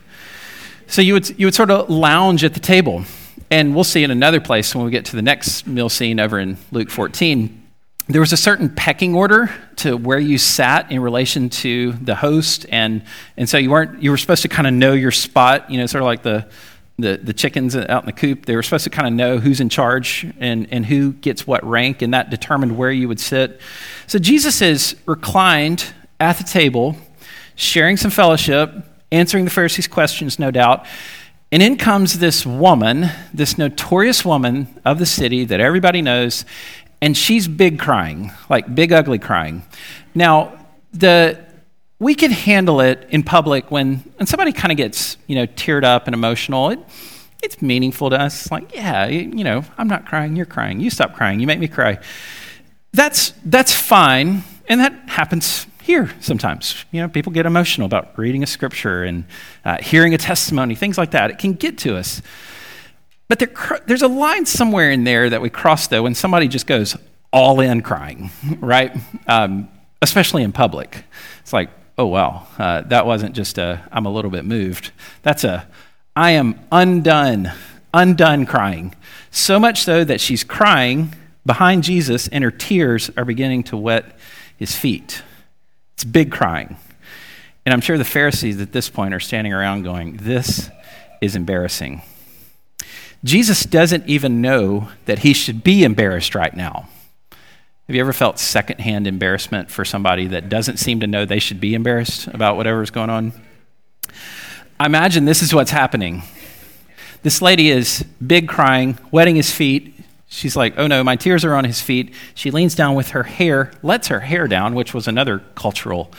So 0.88 1.04
you 1.04 1.13
would, 1.13 1.40
you 1.40 1.46
would 1.46 1.54
sort 1.54 1.70
of 1.70 1.88
lounge 1.88 2.44
at 2.44 2.56
the 2.56 2.60
table. 2.60 3.04
And 3.52 3.76
we'll 3.76 3.84
see 3.84 4.04
in 4.04 4.10
another 4.10 4.42
place 4.42 4.74
when 4.74 4.84
we 4.84 4.90
get 4.90 5.06
to 5.06 5.16
the 5.16 5.22
next 5.22 5.68
meal 5.68 5.90
scene 5.90 6.20
over 6.20 6.40
in 6.40 6.58
Luke 6.72 6.90
14. 6.90 7.66
There 8.08 8.20
was 8.20 8.34
a 8.34 8.38
certain 8.38 8.70
pecking 8.70 9.13
order 9.13 9.54
to 9.76 9.96
where 9.96 10.18
you 10.18 10.40
sat 10.40 10.92
in 10.92 11.00
relation 11.00 11.50
to 11.50 11.92
the 11.92 12.16
host, 12.16 12.66
and, 12.70 13.04
and 13.36 13.48
so 13.48 13.60
you 13.60 13.70
weren't 13.70 14.02
you 14.02 14.10
were 14.10 14.18
supposed 14.18 14.42
to 14.42 14.48
kind 14.48 14.66
of 14.66 14.74
know 14.74 14.94
your 14.94 15.12
spot, 15.12 15.70
you 15.70 15.78
know, 15.78 15.86
sort 15.86 16.02
of 16.02 16.06
like 16.06 16.24
the 16.24 16.50
the, 16.99 17.17
the 17.17 17.33
chickens 17.33 17.75
out 17.75 18.03
in 18.03 18.05
the 18.07 18.12
coop, 18.12 18.45
they 18.45 18.55
were 18.55 18.63
supposed 18.63 18.83
to 18.86 18.89
kind 18.89 19.07
of 19.07 19.13
know 19.13 19.38
who's 19.38 19.60
in 19.60 19.69
charge 19.69 20.25
and, 20.39 20.67
and 20.71 20.86
who 20.86 21.13
gets 21.13 21.45
what 21.45 21.63
rank, 21.63 22.01
and 22.01 22.13
that 22.13 22.29
determined 22.29 22.77
where 22.77 22.91
you 22.91 23.07
would 23.07 23.19
sit. 23.19 23.62
So 24.07 24.17
Jesus 24.17 24.62
is 24.62 24.95
reclined 25.05 25.93
at 26.19 26.38
the 26.38 26.43
table, 26.43 26.97
sharing 27.55 27.97
some 27.97 28.10
fellowship, 28.10 28.71
answering 29.12 29.45
the 29.45 29.51
Pharisees' 29.51 29.88
questions, 29.88 30.39
no 30.39 30.49
doubt. 30.49 30.86
And 31.51 31.63
in 31.63 31.77
comes 31.77 32.19
this 32.19 32.45
woman, 32.45 33.10
this 33.33 33.57
notorious 33.57 34.25
woman 34.25 34.67
of 34.83 34.99
the 34.99 35.05
city 35.05 35.45
that 35.45 35.60
everybody 35.60 36.01
knows, 36.01 36.45
and 36.99 37.15
she's 37.15 37.47
big 37.47 37.79
crying, 37.79 38.31
like 38.49 38.73
big 38.73 38.91
ugly 38.91 39.19
crying. 39.19 39.62
Now, 40.15 40.65
the 40.93 41.46
we 41.99 42.15
can 42.15 42.31
handle 42.31 42.79
it 42.81 43.07
in 43.10 43.23
public 43.23 43.71
when, 43.71 43.97
when 44.17 44.27
somebody 44.27 44.51
kind 44.51 44.71
of 44.71 44.77
gets 44.77 45.17
you 45.27 45.36
know 45.36 45.47
teared 45.47 45.83
up 45.83 46.07
and 46.07 46.13
emotional. 46.13 46.69
It, 46.69 46.79
it's 47.43 47.62
meaningful 47.62 48.10
to 48.10 48.19
us. 48.19 48.51
Like, 48.51 48.73
yeah, 48.73 49.07
you 49.07 49.43
know, 49.43 49.63
I'm 49.77 49.88
not 49.88 50.05
crying, 50.05 50.36
you're 50.36 50.45
crying. 50.45 50.79
You 50.79 50.89
stop 50.89 51.13
crying, 51.15 51.39
you 51.39 51.47
make 51.47 51.60
me 51.60 51.67
cry. 51.67 51.99
That's, 52.93 53.33
that's 53.45 53.73
fine, 53.73 54.43
and 54.67 54.79
that 54.79 54.93
happens 55.07 55.67
here 55.81 56.13
sometimes. 56.19 56.86
You 56.91 57.01
know, 57.01 57.10
people 57.10 57.31
get 57.31 57.45
emotional 57.45 57.86
about 57.86 58.17
reading 58.17 58.43
a 58.43 58.47
scripture 58.47 59.03
and 59.03 59.25
uh, 59.63 59.77
hearing 59.81 60.13
a 60.13 60.17
testimony, 60.17 60.75
things 60.75 60.97
like 60.97 61.12
that. 61.12 61.29
It 61.29 61.38
can 61.38 61.53
get 61.53 61.77
to 61.79 61.95
us. 61.95 62.21
But 63.29 63.39
there, 63.39 63.51
there's 63.86 64.01
a 64.01 64.07
line 64.07 64.45
somewhere 64.45 64.89
in 64.89 65.03
there 65.03 65.29
that 65.29 65.41
we 65.41 65.49
cross, 65.49 65.88
though, 65.88 66.03
when 66.03 66.15
somebody 66.15 66.47
just 66.47 66.65
goes 66.65 66.95
all 67.31 67.60
in 67.60 67.81
crying, 67.81 68.31
right? 68.60 68.95
Um, 69.27 69.69
especially 70.01 70.43
in 70.43 70.51
public. 70.51 71.03
It's 71.41 71.53
like, 71.53 71.69
oh, 71.97 72.05
wow, 72.05 72.47
uh, 72.60 72.81
that 72.81 73.05
wasn't 73.05 73.36
just 73.36 73.57
a, 73.57 73.88
I'm 73.91 74.05
a 74.05 74.12
little 74.12 74.31
bit 74.31 74.45
moved. 74.45 74.91
That's 75.23 75.43
a, 75.43 75.67
I 76.15 76.31
am 76.31 76.60
undone, 76.71 77.51
undone 77.93 78.45
crying. 78.45 78.95
So 79.31 79.60
much 79.60 79.81
so 79.81 80.03
that 80.03 80.21
she's 80.21 80.43
crying 80.43 81.13
behind 81.45 81.83
Jesus 81.83 82.27
and 82.27 82.43
her 82.43 82.51
tears 82.51 83.10
are 83.17 83.25
beginning 83.25 83.63
to 83.63 83.77
wet 83.77 84.17
his 84.57 84.75
feet. 84.75 85.23
It's 85.95 86.03
big 86.03 86.31
crying. 86.31 86.77
And 87.65 87.73
I'm 87.73 87.81
sure 87.81 87.97
the 87.97 88.05
Pharisees 88.05 88.62
at 88.62 88.71
this 88.71 88.89
point 88.89 89.13
are 89.13 89.19
standing 89.19 89.53
around 89.53 89.83
going, 89.83 90.17
This 90.17 90.69
is 91.21 91.36
embarrassing. 91.36 92.01
Jesus 93.23 93.63
doesn't 93.63 94.07
even 94.07 94.41
know 94.41 94.89
that 95.05 95.19
he 95.19 95.33
should 95.33 95.63
be 95.63 95.83
embarrassed 95.83 96.36
right 96.36 96.55
now. 96.55 96.88
Have 97.88 97.95
you 97.95 98.02
ever 98.02 98.12
felt 98.12 98.38
secondhand 98.38 99.08
embarrassment 99.08 99.71
for 99.71 99.86
somebody 99.86 100.28
that 100.28 100.50
doesn't 100.50 100.76
seem 100.76 101.00
to 101.00 101.08
know 101.08 101.23
they 101.23 101.39
should 101.39 101.62
be 101.62 101.73
embarrassed 101.73 102.28
about 102.28 102.58
whatever's 102.58 102.89
going 102.89 103.10
on? 103.10 103.32
I 104.78 104.86
imagine 104.88 105.23
this 105.23 105.41
is 105.41 105.54
what's 105.54 105.71
happening. 105.71 106.23
This 107.23 107.41
lady 107.41 107.69
is 107.69 108.04
big 108.26 108.50
crying, 108.50 109.00
wetting 109.10 109.38
his 109.38 109.52
feet. 109.52 109.95
She's 110.28 110.58
like, 110.58 110.73
oh 110.78 110.88
no, 110.88 111.02
my 111.02 111.15
tears 111.15 111.45
are 111.45 111.56
on 111.56 111.63
his 111.63 111.80
feet. 111.80 112.13
She 112.36 112.52
leans 112.52 112.76
down 112.76 112.93
with 112.93 113.12
her 113.12 113.23
hair, 113.23 113.71
lets 113.82 114.10
her 114.10 114.19
hair 114.19 114.50
down, 114.50 114.76
which 114.76 114.93
was 114.93 115.08
another 115.08 115.39
cultural 115.56 116.12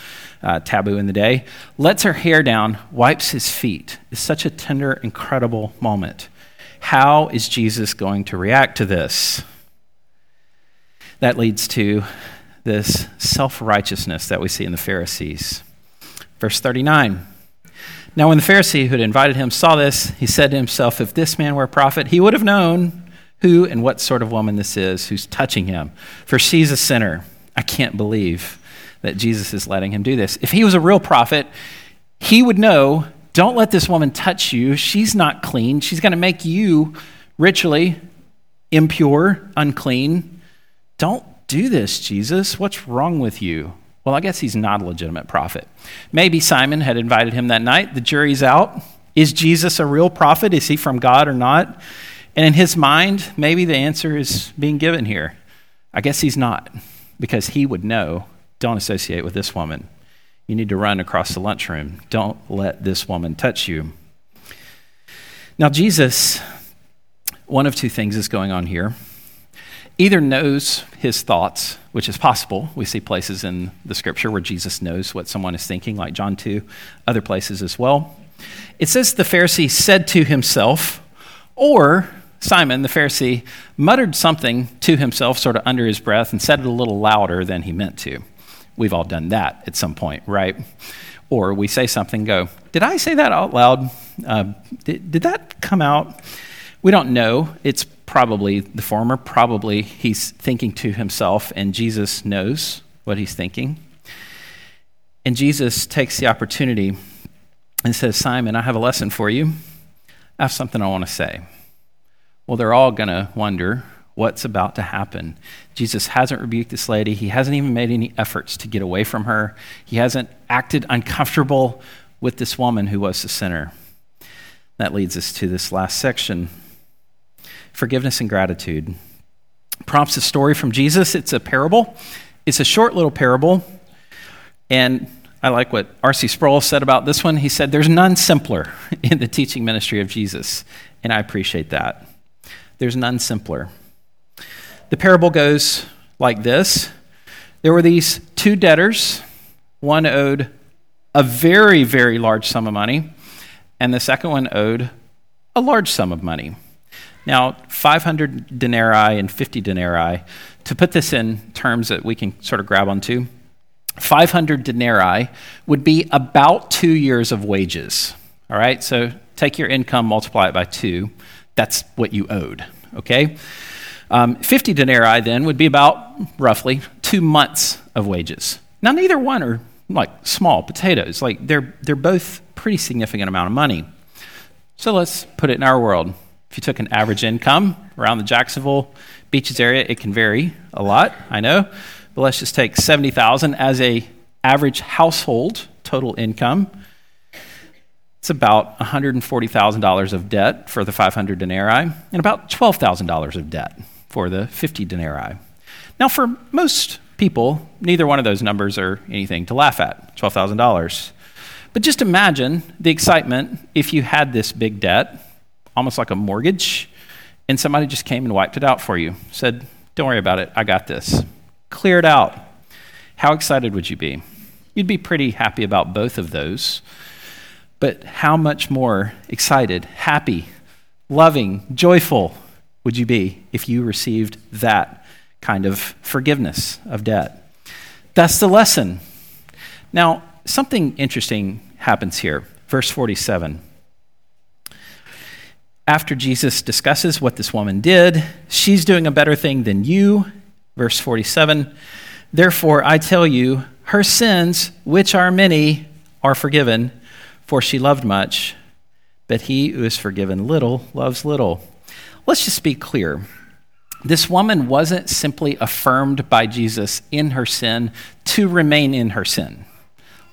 uh, 0.43 0.61
taboo 0.61 0.97
in 0.97 1.07
the 1.07 1.13
day, 1.13 1.45
lets 1.77 2.03
her 2.03 2.15
hair 2.15 2.43
down, 2.43 2.79
wipes 2.91 3.33
his 3.33 3.51
feet. 3.51 3.99
It's 4.11 4.23
such 4.23 4.47
a 4.47 4.51
tender, 4.51 4.95
incredible 4.95 5.75
moment. 5.83 6.31
How 6.81 7.29
is 7.29 7.47
Jesus 7.47 7.93
going 7.93 8.25
to 8.25 8.39
react 8.39 8.79
to 8.79 8.87
this? 8.87 9.43
That 11.21 11.37
leads 11.37 11.67
to 11.69 12.03
this 12.65 13.09
self 13.19 13.61
righteousness 13.61 14.29
that 14.29 14.41
we 14.41 14.49
see 14.49 14.65
in 14.65 14.73
the 14.73 14.79
Pharisees. 14.79 15.63
Verse 16.39 16.61
39. 16.61 17.27
Now, 18.17 18.29
when 18.29 18.39
the 18.39 18.43
Pharisee 18.43 18.87
who 18.87 18.91
had 18.91 19.01
invited 19.01 19.37
him 19.37 19.51
saw 19.51 19.77
this, 19.77 20.11
he 20.11 20.27
said 20.27 20.51
to 20.51 20.57
himself, 20.57 21.01
If 21.01 21.15
this 21.15 21.39
man 21.39 21.55
were 21.55 21.65
a 21.65 21.69
prophet, 21.69 22.09
he 22.09 22.21
would 22.21 22.33
have 22.33 22.43
known 22.45 23.11
who 23.41 23.65
and 23.65 23.83
what 23.83 24.01
sort 24.01 24.23
of 24.23 24.33
woman 24.33 24.57
this 24.57 24.77
is 24.77 25.09
who's 25.09 25.27
touching 25.27 25.67
him, 25.67 25.93
for 26.27 26.39
she's 26.39 26.71
a 26.71 26.77
sinner. 26.77 27.25
I 27.57 27.63
can't 27.63 27.97
believe 27.97 28.59
that 29.03 29.17
Jesus 29.17 29.55
is 29.55 29.69
letting 29.69 29.93
him 29.93 30.03
do 30.03 30.17
this. 30.17 30.39
If 30.41 30.51
he 30.51 30.65
was 30.65 30.75
a 30.75 30.81
real 30.81 31.01
prophet, 31.01 31.47
he 32.21 32.43
would 32.43 32.59
know 32.59 33.07
don't 33.33 33.55
let 33.55 33.71
this 33.71 33.89
woman 33.89 34.11
touch 34.11 34.53
you. 34.53 34.75
She's 34.75 35.15
not 35.15 35.45
clean. 35.45 35.79
She's 35.79 36.01
going 36.01 36.11
to 36.11 36.19
make 36.19 36.45
you 36.45 36.95
ritually 37.39 38.01
impure, 38.73 39.49
unclean. 39.57 40.38
Don't 40.99 41.25
do 41.47 41.69
this, 41.69 42.01
Jesus. 42.01 42.59
What's 42.59 42.87
wrong 42.87 43.21
with 43.21 43.41
you? 43.41 43.75
Well, 44.05 44.15
I 44.15 44.21
guess 44.21 44.41
he's 44.41 44.57
not 44.57 44.83
a 44.83 44.85
legitimate 44.85 45.29
prophet. 45.29 45.69
Maybe 46.13 46.41
Simon 46.41 46.81
had 46.81 46.97
invited 46.97 47.33
him 47.33 47.49
that 47.49 47.63
night. 47.63 47.95
The 47.95 48.01
jury's 48.01 48.43
out. 48.43 48.83
Is 49.15 49.33
Jesus 49.33 49.81
a 49.81 49.87
real 49.87 50.11
prophet? 50.11 50.55
Is 50.55 50.69
he 50.69 50.77
from 50.77 50.99
God 50.99 51.29
or 51.29 51.35
not? 51.35 51.81
And 52.37 52.47
in 52.47 52.53
his 52.53 52.77
mind, 52.77 53.33
maybe 53.37 53.65
the 53.65 53.77
answer 53.77 54.17
is 54.17 54.53
being 54.59 54.79
given 54.79 55.07
here. 55.07 55.37
I 55.93 56.01
guess 56.01 56.21
he's 56.21 56.37
not, 56.37 56.71
because 57.19 57.49
he 57.49 57.67
would 57.67 57.85
know 57.85 58.27
don't 58.59 58.77
associate 58.77 59.25
with 59.25 59.35
this 59.35 59.55
woman. 59.55 59.89
You 60.47 60.57
need 60.57 60.69
to 60.71 60.77
run 60.77 61.01
across 61.01 61.35
the 61.35 61.41
lunchroom. 61.41 62.01
Don't 62.11 62.39
let 62.51 62.85
this 62.85 63.09
woman 63.09 63.35
touch 63.35 63.69
you. 63.69 63.93
Now, 65.59 65.69
Jesus, 65.69 66.41
one 67.47 67.67
of 67.67 67.75
two 67.75 67.89
things 67.89 68.17
is 68.17 68.29
going 68.29 68.51
on 68.51 68.67
here. 68.67 68.95
Either 70.01 70.21
knows 70.21 70.85
his 70.99 71.23
thoughts, 71.23 71.77
which 71.91 72.09
is 72.09 72.17
possible. 72.17 72.71
We 72.77 72.85
see 72.85 73.01
places 73.01 73.43
in 73.43 73.73
the 73.85 73.97
scripture 73.97 74.31
where 74.31 74.41
Jesus 74.41 74.81
knows 74.81 75.13
what 75.13 75.27
someone 75.27 75.57
is 75.57 75.67
thinking, 75.67 75.97
like 75.97 76.13
John 76.13 76.37
2, 76.37 76.63
other 77.09 77.21
places 77.21 77.63
as 77.63 77.79
well. 77.79 78.17
It 78.79 78.89
says 78.89 79.15
the 79.15 79.25
Pharisee 79.25 79.69
said 79.69 80.07
to 80.09 80.25
himself, 80.25 81.03
or 81.57 82.09
Simon, 82.39 82.83
the 82.83 82.89
Pharisee, 82.89 83.45
muttered 83.77 84.15
something 84.15 84.69
to 84.81 84.97
himself, 84.97 85.37
sort 85.39 85.57
of 85.57 85.63
under 85.67 85.85
his 85.85 85.99
breath, 85.99 86.31
and 86.31 86.41
said 86.41 86.61
it 86.61 86.67
a 86.67 86.71
little 86.71 87.01
louder 87.01 87.45
than 87.45 87.63
he 87.63 87.73
meant 87.73 87.99
to. 87.99 88.23
We've 88.77 88.93
all 88.93 89.03
done 89.03 89.31
that 89.31 89.65
at 89.67 89.75
some 89.75 89.97
point, 89.97 90.23
right? 90.27 90.57
Or 91.31 91.53
we 91.53 91.67
say 91.67 91.89
something, 91.89 92.23
go, 92.23 92.49
Did 92.71 92.85
I 92.85 92.97
say 92.97 93.15
that 93.15 93.33
out 93.33 93.53
loud? 93.53 93.91
Uh, 94.25 94.53
did, 94.85 95.11
did 95.11 95.23
that 95.23 95.61
come 95.61 95.83
out? 95.83 96.21
We 96.81 96.93
don't 96.93 97.13
know. 97.13 97.57
It's 97.65 97.85
probably 98.09 98.61
the 98.61 98.83
former. 98.83 99.19
Probably 99.19 99.83
he's 99.83 100.31
thinking 100.31 100.73
to 100.73 100.93
himself, 100.93 101.53
and 101.55 101.75
Jesus 101.75 102.25
knows 102.25 102.81
what 103.05 103.19
he's 103.19 103.35
thinking. 103.35 103.79
And 105.27 105.37
Jesus 105.37 105.87
takes 105.87 106.17
the 106.17 106.27
opportunity 106.27 106.97
and 107.85 107.95
says, 107.95 108.17
Simon, 108.17 108.57
I 108.57 108.63
have 108.63 108.75
a 108.75 108.81
lesson 108.81 109.11
for 109.11 109.29
you. 109.29 109.53
I 110.39 110.45
have 110.45 110.53
something 110.53 110.81
I 110.81 110.89
want 110.89 111.07
to 111.07 111.13
say. 111.13 111.43
Well, 112.47 112.57
they're 112.57 112.73
all 112.73 112.93
going 112.93 113.09
to 113.09 113.29
wonder 113.35 113.85
what's 114.15 114.45
about 114.45 114.75
to 114.77 114.83
happen. 114.83 115.39
Jesus 115.75 116.09
hasn't 116.09 116.41
rebuked 116.41 116.71
this 116.71 116.89
lady. 116.89 117.13
He 117.13 117.29
hasn't 117.29 117.57
even 117.57 117.75
made 117.75 117.91
any 117.91 118.15
efforts 118.17 118.57
to 118.57 118.69
get 118.69 118.81
away 118.81 119.05
from 119.05 119.25
her. 119.25 119.55
He 119.85 119.99
hasn't 119.99 120.31
acted 120.49 120.87
uncomfortable 120.89 121.83
with 122.23 122.39
this 122.39 122.59
woman 122.59 122.87
who 122.87 123.01
was 123.01 123.21
the 123.21 123.29
sinner. 123.29 123.71
That 124.79 124.95
leads 124.95 125.15
us 125.15 125.31
to 125.35 125.47
this 125.47 125.71
last 125.73 125.99
section 125.99 126.49
forgiveness 127.73 128.21
and 128.21 128.29
gratitude. 128.29 128.95
Prompts 129.87 130.17
a 130.17 130.21
story 130.21 130.55
from 130.55 130.73
Jesus. 130.73 131.15
It's 131.15 131.33
a 131.33 131.41
parable, 131.41 131.97
it's 132.47 132.61
a 132.61 132.65
short 132.65 132.95
little 132.95 133.11
parable. 133.11 133.65
And 134.71 135.11
I 135.43 135.51
like 135.51 135.73
what 135.73 135.89
R.C. 136.03 136.29
Sproul 136.29 136.61
said 136.61 136.83
about 136.83 137.05
this 137.05 137.23
one. 137.23 137.37
He 137.37 137.49
said, 137.49 137.71
There's 137.71 137.89
none 137.89 138.17
simpler 138.17 138.73
in 139.03 139.19
the 139.19 139.29
teaching 139.29 139.65
ministry 139.65 140.01
of 140.01 140.09
Jesus. 140.09 140.65
And 141.03 141.13
I 141.13 141.21
appreciate 141.21 141.71
that. 141.71 142.07
There's 142.79 142.97
none 142.97 143.19
simpler. 143.19 143.69
The 144.91 144.97
parable 144.97 145.31
goes 145.31 145.87
like 146.19 146.43
this 146.43 146.91
There 147.63 147.73
were 147.73 147.83
these 147.83 148.21
two 148.35 148.57
debtors. 148.57 149.23
One 149.81 150.07
owed 150.07 150.51
a 151.15 151.23
very, 151.23 151.85
very 151.85 152.19
large 152.19 152.49
sum 152.49 152.67
of 152.67 152.75
money, 152.75 153.11
and 153.79 153.95
the 153.95 154.01
second 154.01 154.31
one 154.31 154.49
owed 154.51 154.91
a 155.55 155.61
large 155.61 155.91
sum 155.91 156.13
of 156.13 156.23
money. 156.23 156.57
Now, 157.27 157.57
500 157.69 158.59
denarii 158.59 159.19
and 159.19 159.31
50 159.31 159.61
denarii, 159.61 160.23
to 160.65 160.75
put 160.75 160.93
this 160.93 161.13
in 161.13 161.39
terms 161.53 161.89
that 161.89 162.05
we 162.05 162.15
can 162.15 162.41
sort 162.43 162.61
of 162.61 162.67
grab 162.67 162.89
onto, 162.89 163.27
500 163.97 164.65
denarii 164.65 165.29
would 165.67 165.85
be 165.85 166.09
about 166.11 166.71
two 166.71 166.91
years 166.91 167.33
of 167.33 167.45
wages. 167.45 168.15
All 168.51 168.57
right, 168.57 168.83
so 168.83 169.13
take 169.37 169.59
your 169.59 169.69
income, 169.69 170.07
multiply 170.07 170.49
it 170.49 170.55
by 170.55 170.65
two. 170.65 171.11
That's 171.55 171.85
what 171.97 172.13
you 172.13 172.27
owed, 172.31 172.65
okay? 172.97 173.37
Um, 174.11 174.37
50 174.37 174.73
denarii 174.73 175.21
then 175.21 175.45
would 175.45 175.59
be 175.59 175.67
about 175.67 175.99
roughly 176.39 176.81
two 177.03 177.21
months 177.21 177.81
of 177.95 178.07
wages. 178.07 178.59
Now, 178.81 178.93
neither 178.93 179.19
one 179.19 179.43
are 179.43 179.61
like 179.89 180.27
small 180.27 180.63
potatoes. 180.63 181.21
Like 181.21 181.47
they're, 181.47 181.75
they're 181.83 181.97
both 181.97 182.41
pretty 182.55 182.79
significant 182.79 183.29
amount 183.29 183.49
of 183.49 183.53
money. 183.53 183.85
So 184.77 184.93
let's 184.93 185.27
put 185.37 185.51
it 185.51 185.55
in 185.55 185.63
our 185.63 185.81
world. 185.81 186.15
If 186.51 186.57
you 186.57 186.63
took 186.63 186.79
an 186.79 186.89
average 186.93 187.25
income 187.25 187.77
around 187.99 188.19
the 188.19 188.25
Jacksonville 188.25 188.93
beaches 189.31 189.61
area, 189.61 189.85
it 189.89 190.01
can 190.01 190.13
vary 190.13 190.55
a 190.73 190.83
lot, 190.83 191.15
I 191.31 191.41
know. 191.41 191.69
But 192.15 192.23
let's 192.23 192.39
just 192.39 192.55
take 192.55 192.77
70,000 192.77 193.55
as 193.55 193.81
a 193.81 194.09
average 194.43 194.81
household 194.81 195.69
total 195.85 196.15
income. 196.19 196.71
It's 198.19 198.31
about 198.31 198.79
$140,000 198.79 200.13
of 200.13 200.29
debt 200.29 200.69
for 200.69 200.85
the 200.85 200.93
500 200.93 201.39
denarii 201.39 201.93
and 202.13 202.21
about 202.21 202.51
$12,000 202.51 203.37
of 203.37 203.51
debt 203.51 203.81
for 204.09 204.29
the 204.29 204.47
50 204.49 204.85
denarii. 204.85 205.37
Now, 206.01 206.09
for 206.09 206.37
most 206.51 206.99
people, 207.17 207.69
neither 207.81 208.07
one 208.07 208.19
of 208.19 208.25
those 208.25 208.43
numbers 208.43 208.79
are 208.79 209.01
anything 209.09 209.47
to 209.47 209.55
laugh 209.55 209.81
at 209.81 210.17
$12,000. 210.17 211.11
But 211.73 211.83
just 211.83 212.01
imagine 212.01 212.63
the 212.81 212.91
excitement 212.91 213.69
if 213.75 213.93
you 213.93 214.03
had 214.03 214.33
this 214.33 214.53
big 214.53 214.81
debt, 214.81 215.28
almost 215.79 215.97
like 215.97 216.11
a 216.11 216.17
mortgage, 216.17 216.91
and 217.49 217.59
somebody 217.59 217.87
just 217.87 218.05
came 218.05 218.25
and 218.25 218.35
wiped 218.35 218.57
it 218.57 218.65
out 218.65 218.81
for 218.81 218.99
you, 218.99 219.15
said, 219.31 219.67
Don't 219.95 220.09
worry 220.09 220.19
about 220.19 220.39
it, 220.39 220.51
I 220.55 220.65
got 220.65 220.87
this. 220.87 221.23
Clear 221.71 221.99
it 221.99 222.05
out. 222.05 222.37
How 223.17 223.33
excited 223.33 223.75
would 223.75 223.89
you 223.89 223.97
be? 223.97 224.23
You'd 224.75 224.87
be 224.87 224.99
pretty 224.99 225.31
happy 225.31 225.63
about 225.63 225.95
both 225.95 226.19
of 226.19 226.31
those. 226.31 226.83
But 227.81 228.03
how 228.05 228.37
much 228.37 228.71
more 228.71 229.13
excited, 229.29 229.85
happy, 229.85 230.49
loving, 231.09 231.65
joyful 231.75 232.35
would 232.83 232.97
you 232.97 233.07
be 233.07 233.45
if 233.53 233.69
you 233.69 233.85
received 233.85 234.37
that 234.51 235.05
kind 235.41 235.65
of 235.65 235.79
forgiveness 236.03 236.81
of 236.87 237.05
debt? 237.05 237.53
That's 238.15 238.41
the 238.41 238.49
lesson. 238.49 238.99
Now, 239.93 240.25
something 240.45 240.97
interesting 240.97 241.61
happens 241.77 242.19
here. 242.19 242.45
Verse 242.67 242.91
47. 242.91 243.63
After 245.89 246.15
Jesus 246.15 246.61
discusses 246.61 247.19
what 247.19 247.37
this 247.37 247.55
woman 247.55 247.81
did, 247.81 248.23
she's 248.47 248.85
doing 248.85 249.07
a 249.07 249.11
better 249.11 249.35
thing 249.35 249.63
than 249.63 249.85
you. 249.85 250.27
Verse 250.77 251.01
47 251.01 251.75
Therefore, 252.31 252.85
I 252.85 252.99
tell 252.99 253.27
you, 253.27 253.65
her 253.85 254.05
sins, 254.05 254.71
which 254.85 255.15
are 255.15 255.31
many, 255.31 255.89
are 256.23 256.35
forgiven, 256.35 256.93
for 257.47 257.63
she 257.63 257.79
loved 257.79 258.05
much. 258.05 258.55
But 259.29 259.41
he 259.41 259.69
who 259.69 259.83
is 259.83 259.97
forgiven 259.97 260.47
little 260.47 260.87
loves 260.93 261.25
little. 261.25 261.63
Let's 262.27 262.45
just 262.45 262.63
be 262.63 262.75
clear. 262.75 263.27
This 264.05 264.29
woman 264.29 264.69
wasn't 264.69 265.09
simply 265.09 265.57
affirmed 265.59 266.29
by 266.29 266.47
Jesus 266.47 267.01
in 267.11 267.31
her 267.31 267.47
sin 267.47 267.93
to 268.27 268.47
remain 268.47 268.93
in 268.93 269.11
her 269.11 269.25
sin. 269.25 269.65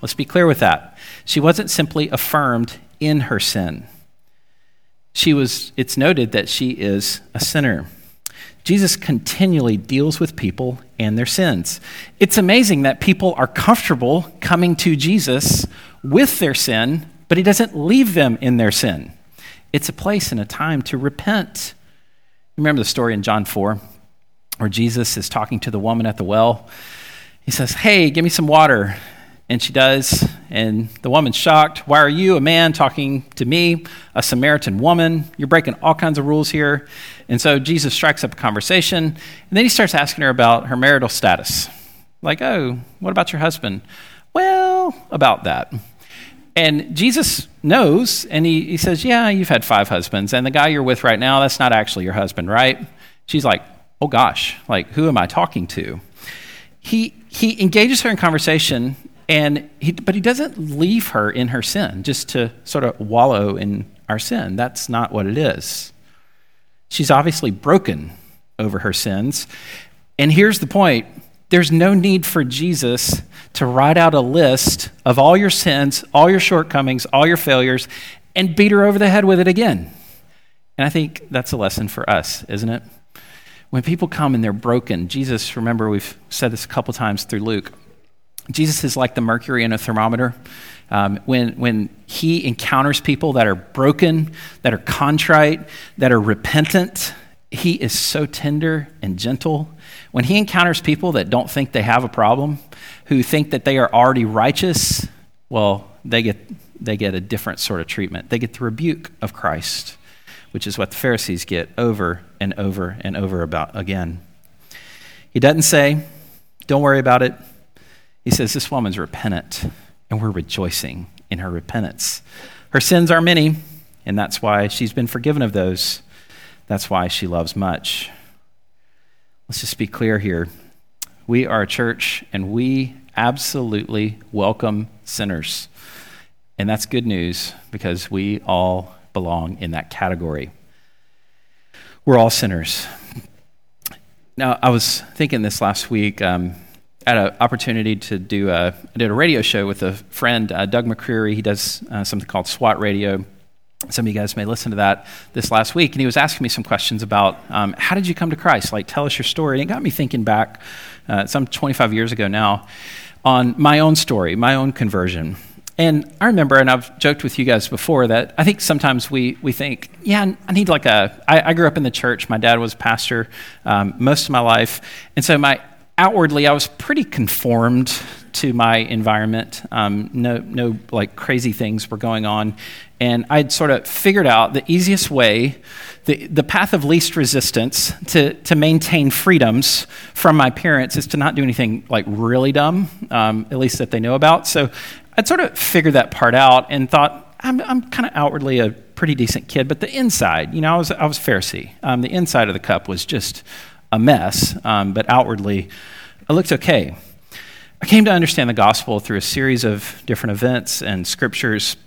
Let's 0.01 0.15
be 0.15 0.25
clear 0.25 0.47
with 0.47 0.59
that. 0.59 0.97
She 1.23 1.39
wasn't 1.39 1.69
simply 1.69 2.09
affirmed 2.09 2.75
in 2.99 3.21
her 3.21 3.39
sin. 3.39 3.87
She 5.15 5.33
was, 5.33 5.71
it's 5.77 5.95
noted 5.95 6.33
that 6.33 6.49
she 6.49 6.71
is 6.71 7.21
a 7.33 7.39
sinner. 7.39 7.87
Jesus 8.65 8.97
continually 8.97 9.77
deals 9.77 10.19
with 10.19 10.35
people 10.35 10.77
and 10.99 11.17
their 11.17 11.25
sins. 11.25 11.79
It's 12.19 12.37
amazing 12.37 12.81
that 12.81 12.99
people 12.99 13.33
are 13.37 13.47
comfortable 13.47 14.29
coming 14.41 14.75
to 14.75 14.97
Jesus 14.97 15.65
with 16.03 16.39
their 16.39 16.53
sin, 16.53 17.09
but 17.29 17.37
he 17.37 17.45
doesn't 17.45 17.77
leave 17.77 18.13
them 18.13 18.37
in 18.41 18.57
their 18.57 18.73
sin. 18.73 19.13
It's 19.71 19.87
a 19.87 19.93
place 19.93 20.33
and 20.33 20.41
a 20.41 20.45
time 20.45 20.81
to 20.83 20.97
repent. 20.97 21.75
Remember 22.57 22.81
the 22.81 22.85
story 22.85 23.13
in 23.13 23.23
John 23.23 23.45
4 23.45 23.79
where 24.57 24.69
Jesus 24.69 25.15
is 25.15 25.29
talking 25.29 25.61
to 25.61 25.71
the 25.71 25.79
woman 25.79 26.05
at 26.05 26.17
the 26.17 26.25
well? 26.25 26.67
He 27.39 27.51
says, 27.51 27.71
Hey, 27.71 28.09
give 28.09 28.23
me 28.23 28.29
some 28.29 28.47
water. 28.47 28.97
And 29.47 29.61
she 29.61 29.71
does. 29.71 30.27
And 30.49 30.89
the 31.01 31.09
woman's 31.09 31.35
shocked. 31.35 31.87
Why 31.87 31.99
are 31.99 32.09
you, 32.09 32.35
a 32.35 32.41
man, 32.41 32.73
talking 32.73 33.23
to 33.35 33.45
me, 33.45 33.85
a 34.15 34.23
Samaritan 34.23 34.79
woman? 34.79 35.25
You're 35.37 35.47
breaking 35.47 35.75
all 35.81 35.93
kinds 35.93 36.17
of 36.17 36.25
rules 36.25 36.49
here. 36.49 36.87
And 37.29 37.39
so 37.39 37.59
Jesus 37.59 37.93
strikes 37.93 38.23
up 38.23 38.33
a 38.33 38.35
conversation. 38.35 39.03
And 39.03 39.17
then 39.51 39.63
he 39.63 39.69
starts 39.69 39.93
asking 39.93 40.23
her 40.23 40.29
about 40.29 40.67
her 40.67 40.75
marital 40.75 41.09
status. 41.09 41.69
Like, 42.21 42.41
oh, 42.41 42.79
what 42.99 43.11
about 43.11 43.31
your 43.31 43.39
husband? 43.39 43.81
Well, 44.33 44.95
about 45.11 45.43
that. 45.43 45.73
And 46.55 46.95
Jesus 46.95 47.47
knows, 47.61 48.25
and 48.25 48.45
he, 48.45 48.61
he 48.61 48.77
says, 48.77 49.03
Yeah, 49.03 49.29
you've 49.29 49.49
had 49.49 49.65
five 49.65 49.89
husbands. 49.89 50.33
And 50.33 50.45
the 50.45 50.51
guy 50.51 50.69
you're 50.69 50.83
with 50.83 51.03
right 51.03 51.19
now, 51.19 51.41
that's 51.41 51.59
not 51.59 51.73
actually 51.73 52.05
your 52.05 52.13
husband, 52.13 52.49
right? 52.49 52.79
She's 53.25 53.43
like, 53.43 53.61
Oh 54.01 54.07
gosh, 54.07 54.55
like, 54.67 54.89
who 54.91 55.07
am 55.07 55.17
I 55.17 55.27
talking 55.27 55.67
to? 55.67 55.99
He, 56.79 57.13
he 57.27 57.61
engages 57.61 58.01
her 58.01 58.09
in 58.09 58.17
conversation 58.17 58.95
and 59.27 59.69
he, 59.79 59.91
but 59.91 60.15
he 60.15 60.21
doesn't 60.21 60.57
leave 60.57 61.09
her 61.09 61.29
in 61.29 61.49
her 61.49 61.61
sin 61.61 62.03
just 62.03 62.29
to 62.29 62.51
sort 62.63 62.83
of 62.83 62.99
wallow 62.99 63.57
in 63.57 63.89
our 64.07 64.19
sin. 64.19 64.55
That's 64.55 64.87
not 64.87 65.11
what 65.11 65.25
it 65.25 65.37
is. 65.37 65.91
She's 66.89 67.09
obviously 67.09 67.51
broken 67.51 68.11
over 68.59 68.79
her 68.79 68.93
sins. 68.93 69.47
And 70.17 70.31
here's 70.31 70.59
the 70.59 70.67
point 70.67 71.07
there's 71.49 71.71
no 71.71 71.93
need 71.93 72.25
for 72.25 72.43
Jesus 72.43 73.21
to 73.53 73.65
write 73.65 73.97
out 73.97 74.13
a 74.13 74.19
list 74.19 74.89
of 75.05 75.17
all 75.19 75.37
your 75.37 75.49
sins, 75.49 76.03
all 76.13 76.29
your 76.29 76.39
shortcomings, 76.39 77.05
all 77.07 77.25
your 77.25 77.37
failures, 77.37 77.87
and 78.35 78.55
beat 78.55 78.71
her 78.71 78.83
over 78.83 78.99
the 78.99 79.09
head 79.09 79.25
with 79.25 79.39
it 79.39 79.47
again. 79.47 79.91
And 80.77 80.85
I 80.85 80.89
think 80.89 81.27
that's 81.29 81.51
a 81.51 81.57
lesson 81.57 81.87
for 81.87 82.09
us, 82.09 82.43
isn't 82.45 82.69
it? 82.69 82.83
When 83.69 83.81
people 83.81 84.07
come 84.07 84.35
and 84.35 84.43
they're 84.43 84.53
broken, 84.53 85.07
Jesus, 85.07 85.55
remember, 85.55 85.89
we've 85.89 86.17
said 86.29 86.51
this 86.51 86.65
a 86.65 86.67
couple 86.67 86.93
times 86.93 87.23
through 87.23 87.39
Luke, 87.39 87.71
Jesus 88.51 88.83
is 88.83 88.95
like 88.95 89.15
the 89.15 89.21
mercury 89.21 89.63
in 89.63 89.73
a 89.73 89.77
thermometer. 89.77 90.35
Um, 90.91 91.19
when, 91.25 91.53
when 91.53 91.89
he 92.05 92.45
encounters 92.45 93.01
people 93.01 93.33
that 93.33 93.47
are 93.47 93.55
broken, 93.55 94.31
that 94.61 94.73
are 94.73 94.77
contrite, 94.77 95.67
that 95.97 96.11
are 96.11 96.21
repentant, 96.21 97.13
he 97.49 97.73
is 97.73 97.97
so 97.97 98.25
tender 98.25 98.87
and 99.01 99.17
gentle. 99.17 99.69
When 100.11 100.25
he 100.25 100.37
encounters 100.37 100.81
people 100.81 101.13
that 101.13 101.29
don't 101.29 101.49
think 101.49 101.71
they 101.71 101.81
have 101.81 102.03
a 102.03 102.09
problem, 102.09 102.59
who 103.05 103.23
think 103.23 103.51
that 103.51 103.65
they 103.65 103.77
are 103.77 103.91
already 103.91 104.25
righteous, 104.25 105.07
well, 105.49 105.89
they 106.03 106.21
get, 106.21 106.37
they 106.83 106.97
get 106.97 107.15
a 107.15 107.21
different 107.21 107.59
sort 107.59 107.81
of 107.81 107.87
treatment. 107.87 108.29
They 108.29 108.39
get 108.39 108.53
the 108.53 108.63
rebuke 108.63 109.11
of 109.21 109.33
Christ, 109.33 109.97
which 110.51 110.67
is 110.67 110.77
what 110.77 110.91
the 110.91 110.97
Pharisees 110.97 111.45
get 111.45 111.69
over 111.77 112.21
and 112.39 112.53
over 112.55 112.97
and 113.01 113.17
over 113.17 113.41
about 113.41 113.75
again. 113.75 114.21
He 115.31 115.39
doesn't 115.39 115.63
say, 115.63 116.05
don't 116.67 116.81
worry 116.81 116.99
about 116.99 117.23
it. 117.23 117.33
He 118.25 118.31
says, 118.31 118.53
This 118.53 118.71
woman's 118.71 118.97
repentant, 118.97 119.63
and 120.09 120.21
we're 120.21 120.31
rejoicing 120.31 121.07
in 121.29 121.39
her 121.39 121.49
repentance. 121.49 122.23
Her 122.71 122.81
sins 122.81 123.11
are 123.11 123.21
many, 123.21 123.55
and 124.05 124.17
that's 124.17 124.41
why 124.41 124.67
she's 124.67 124.91
been 124.91 125.07
forgiven 125.07 125.43
of 125.43 125.53
those. 125.53 126.01
That's 126.67 126.89
why 126.89 127.07
she 127.07 127.27
loves 127.27 127.55
much. 127.55 128.09
Let's 129.47 129.61
just 129.61 129.77
be 129.77 129.85
clear 129.85 130.17
here. 130.17 130.49
We 131.27 131.45
are 131.45 131.61
a 131.61 131.67
church, 131.67 132.25
and 132.33 132.51
we 132.51 132.95
absolutely 133.15 134.17
welcome 134.31 134.89
sinners. 135.03 135.69
And 136.57 136.67
that's 136.67 136.87
good 136.87 137.05
news 137.05 137.53
because 137.69 138.09
we 138.09 138.41
all 138.41 138.95
belong 139.13 139.59
in 139.59 139.71
that 139.71 139.91
category. 139.91 140.51
We're 142.05 142.17
all 142.17 142.31
sinners. 142.31 142.87
Now, 144.37 144.57
I 144.61 144.69
was 144.69 145.01
thinking 145.15 145.43
this 145.43 145.61
last 145.61 145.89
week. 145.89 146.21
Um, 146.21 146.55
had 147.05 147.17
an 147.17 147.35
opportunity 147.39 147.95
to 147.95 148.17
do 148.17 148.49
a, 148.49 148.67
I 148.69 148.97
did 148.97 149.09
a 149.09 149.13
radio 149.13 149.41
show 149.41 149.67
with 149.67 149.83
a 149.83 149.93
friend, 149.93 150.51
uh, 150.51 150.65
Doug 150.65 150.85
McCreary. 150.85 151.35
He 151.35 151.41
does 151.41 151.83
uh, 151.91 152.03
something 152.03 152.27
called 152.27 152.47
SWAT 152.47 152.79
Radio. 152.79 153.23
Some 153.89 154.05
of 154.05 154.07
you 154.07 154.19
guys 154.19 154.35
may 154.35 154.45
listen 154.45 154.71
to 154.71 154.77
that 154.77 155.05
this 155.33 155.51
last 155.51 155.75
week. 155.75 155.91
And 155.91 155.99
he 155.99 156.05
was 156.05 156.17
asking 156.17 156.43
me 156.43 156.49
some 156.49 156.63
questions 156.63 157.03
about 157.03 157.39
um, 157.49 157.75
how 157.77 157.95
did 157.95 158.07
you 158.07 158.15
come 158.15 158.31
to 158.31 158.35
Christ? 158.35 158.73
Like, 158.73 158.87
tell 158.87 159.05
us 159.05 159.17
your 159.17 159.23
story. 159.23 159.59
And 159.59 159.69
it 159.69 159.71
got 159.71 159.83
me 159.83 159.91
thinking 159.91 160.23
back 160.23 160.61
uh, 161.07 161.27
some 161.27 161.45
25 161.45 161.93
years 161.93 162.11
ago 162.11 162.27
now 162.27 162.67
on 163.23 163.53
my 163.57 163.79
own 163.79 163.95
story, 163.95 164.35
my 164.35 164.55
own 164.55 164.71
conversion. 164.71 165.35
And 165.77 166.11
I 166.21 166.27
remember, 166.27 166.55
and 166.55 166.71
I've 166.71 166.97
joked 166.99 167.23
with 167.23 167.37
you 167.37 167.45
guys 167.45 167.67
before, 167.67 168.07
that 168.07 168.33
I 168.37 168.45
think 168.45 168.61
sometimes 168.61 169.11
we, 169.11 169.37
we 169.41 169.51
think, 169.51 169.91
yeah, 170.03 170.33
I 170.47 170.51
need 170.53 170.69
like 170.69 170.85
a. 170.85 171.21
I, 171.27 171.49
I 171.49 171.53
grew 171.53 171.67
up 171.67 171.75
in 171.75 171.83
the 171.83 171.91
church. 171.91 172.29
My 172.29 172.37
dad 172.37 172.59
was 172.59 172.73
pastor 172.73 173.27
um, 173.65 173.93
most 173.99 174.23
of 174.23 174.29
my 174.29 174.39
life. 174.39 174.79
And 175.17 175.25
so 175.25 175.37
my 175.37 175.59
outwardly, 175.97 176.47
I 176.47 176.53
was 176.53 176.67
pretty 176.67 177.03
conformed 177.03 178.01
to 178.33 178.53
my 178.53 178.77
environment. 178.77 179.63
Um, 179.71 180.09
no, 180.13 180.37
no, 180.39 180.77
like 180.91 181.15
crazy 181.15 181.53
things 181.53 181.89
were 181.89 181.97
going 181.97 182.25
on, 182.25 182.57
and 182.99 183.25
I'd 183.29 183.51
sort 183.51 183.71
of 183.71 183.87
figured 183.87 184.27
out 184.27 184.53
the 184.53 184.63
easiest 184.67 185.09
way, 185.09 185.61
the 186.05 186.27
the 186.27 186.43
path 186.43 186.73
of 186.73 186.83
least 186.83 187.15
resistance 187.15 187.93
to 188.07 188.33
to 188.33 188.55
maintain 188.55 189.09
freedoms 189.09 189.87
from 190.13 190.35
my 190.35 190.49
parents 190.49 190.97
is 190.97 191.07
to 191.07 191.17
not 191.17 191.35
do 191.35 191.43
anything 191.43 191.85
like 191.89 192.05
really 192.07 192.51
dumb, 192.51 192.89
um, 193.09 193.47
at 193.51 193.57
least 193.57 193.77
that 193.77 193.91
they 193.91 193.99
know 193.99 194.15
about. 194.15 194.47
So 194.47 194.69
I'd 195.17 195.27
sort 195.27 195.39
of 195.39 195.57
figured 195.57 195.93
that 195.93 196.11
part 196.11 196.35
out 196.35 196.67
and 196.69 196.89
thought. 196.89 197.21
I'm, 197.41 197.61
I'm 197.61 197.89
kind 197.91 198.07
of 198.07 198.15
outwardly 198.15 198.57
a 198.57 198.71
pretty 198.71 199.13
decent 199.13 199.47
kid, 199.47 199.67
but 199.67 199.79
the 199.79 199.93
inside, 199.93 200.55
you 200.55 200.61
know, 200.61 200.73
I 200.73 200.77
was, 200.77 200.89
I 200.89 201.05
was 201.05 201.19
Pharisee. 201.19 201.73
Um, 201.83 202.01
the 202.01 202.11
inside 202.11 202.47
of 202.47 202.53
the 202.55 202.59
cup 202.59 202.87
was 202.87 203.05
just 203.05 203.43
a 203.95 203.99
mess, 203.99 204.57
um, 204.65 204.93
but 204.93 205.09
outwardly 205.09 205.69
it 206.29 206.33
looked 206.33 206.51
okay. 206.51 206.95
I 207.81 207.85
came 207.85 208.03
to 208.05 208.11
understand 208.11 208.49
the 208.49 208.53
gospel 208.53 208.99
through 208.99 209.17
a 209.17 209.21
series 209.21 209.63
of 209.63 210.03
different 210.05 210.31
events 210.31 210.81
and 210.81 211.07
scriptures. 211.07 211.77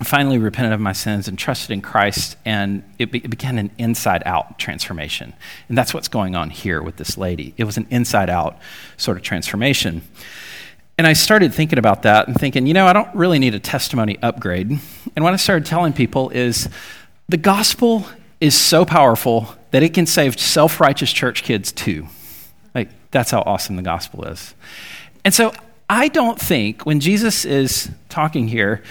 I 0.00 0.04
finally 0.04 0.38
repented 0.38 0.72
of 0.72 0.80
my 0.80 0.92
sins 0.92 1.28
and 1.28 1.38
trusted 1.38 1.70
in 1.70 1.82
Christ, 1.82 2.36
and 2.46 2.82
it, 2.98 3.12
be, 3.12 3.18
it 3.18 3.28
began 3.28 3.58
an 3.58 3.70
inside 3.76 4.22
out 4.24 4.58
transformation. 4.58 5.34
And 5.68 5.76
that's 5.76 5.92
what's 5.92 6.08
going 6.08 6.34
on 6.34 6.48
here 6.48 6.82
with 6.82 6.96
this 6.96 7.18
lady. 7.18 7.52
It 7.58 7.64
was 7.64 7.76
an 7.76 7.86
inside 7.90 8.30
out 8.30 8.58
sort 8.96 9.18
of 9.18 9.22
transformation. 9.22 10.00
And 10.96 11.06
I 11.06 11.12
started 11.12 11.52
thinking 11.52 11.78
about 11.78 12.02
that 12.02 12.26
and 12.26 12.36
thinking, 12.36 12.66
you 12.66 12.72
know, 12.72 12.86
I 12.86 12.94
don't 12.94 13.14
really 13.14 13.38
need 13.38 13.54
a 13.54 13.60
testimony 13.60 14.18
upgrade. 14.22 14.70
And 15.14 15.24
what 15.24 15.34
I 15.34 15.36
started 15.36 15.66
telling 15.66 15.92
people 15.92 16.30
is 16.30 16.70
the 17.28 17.36
gospel 17.36 18.06
is 18.40 18.54
so 18.54 18.84
powerful 18.84 19.54
that 19.70 19.82
it 19.82 19.94
can 19.94 20.06
save 20.06 20.38
self 20.38 20.80
righteous 20.80 21.12
church 21.12 21.42
kids 21.42 21.72
too. 21.72 22.08
Like, 22.74 22.88
that's 23.10 23.30
how 23.30 23.42
awesome 23.42 23.76
the 23.76 23.82
gospel 23.82 24.24
is. 24.24 24.54
And 25.24 25.34
so 25.34 25.52
I 25.88 26.08
don't 26.08 26.40
think, 26.40 26.86
when 26.86 27.00
Jesus 27.00 27.44
is 27.44 27.90
talking 28.08 28.48
here, 28.48 28.82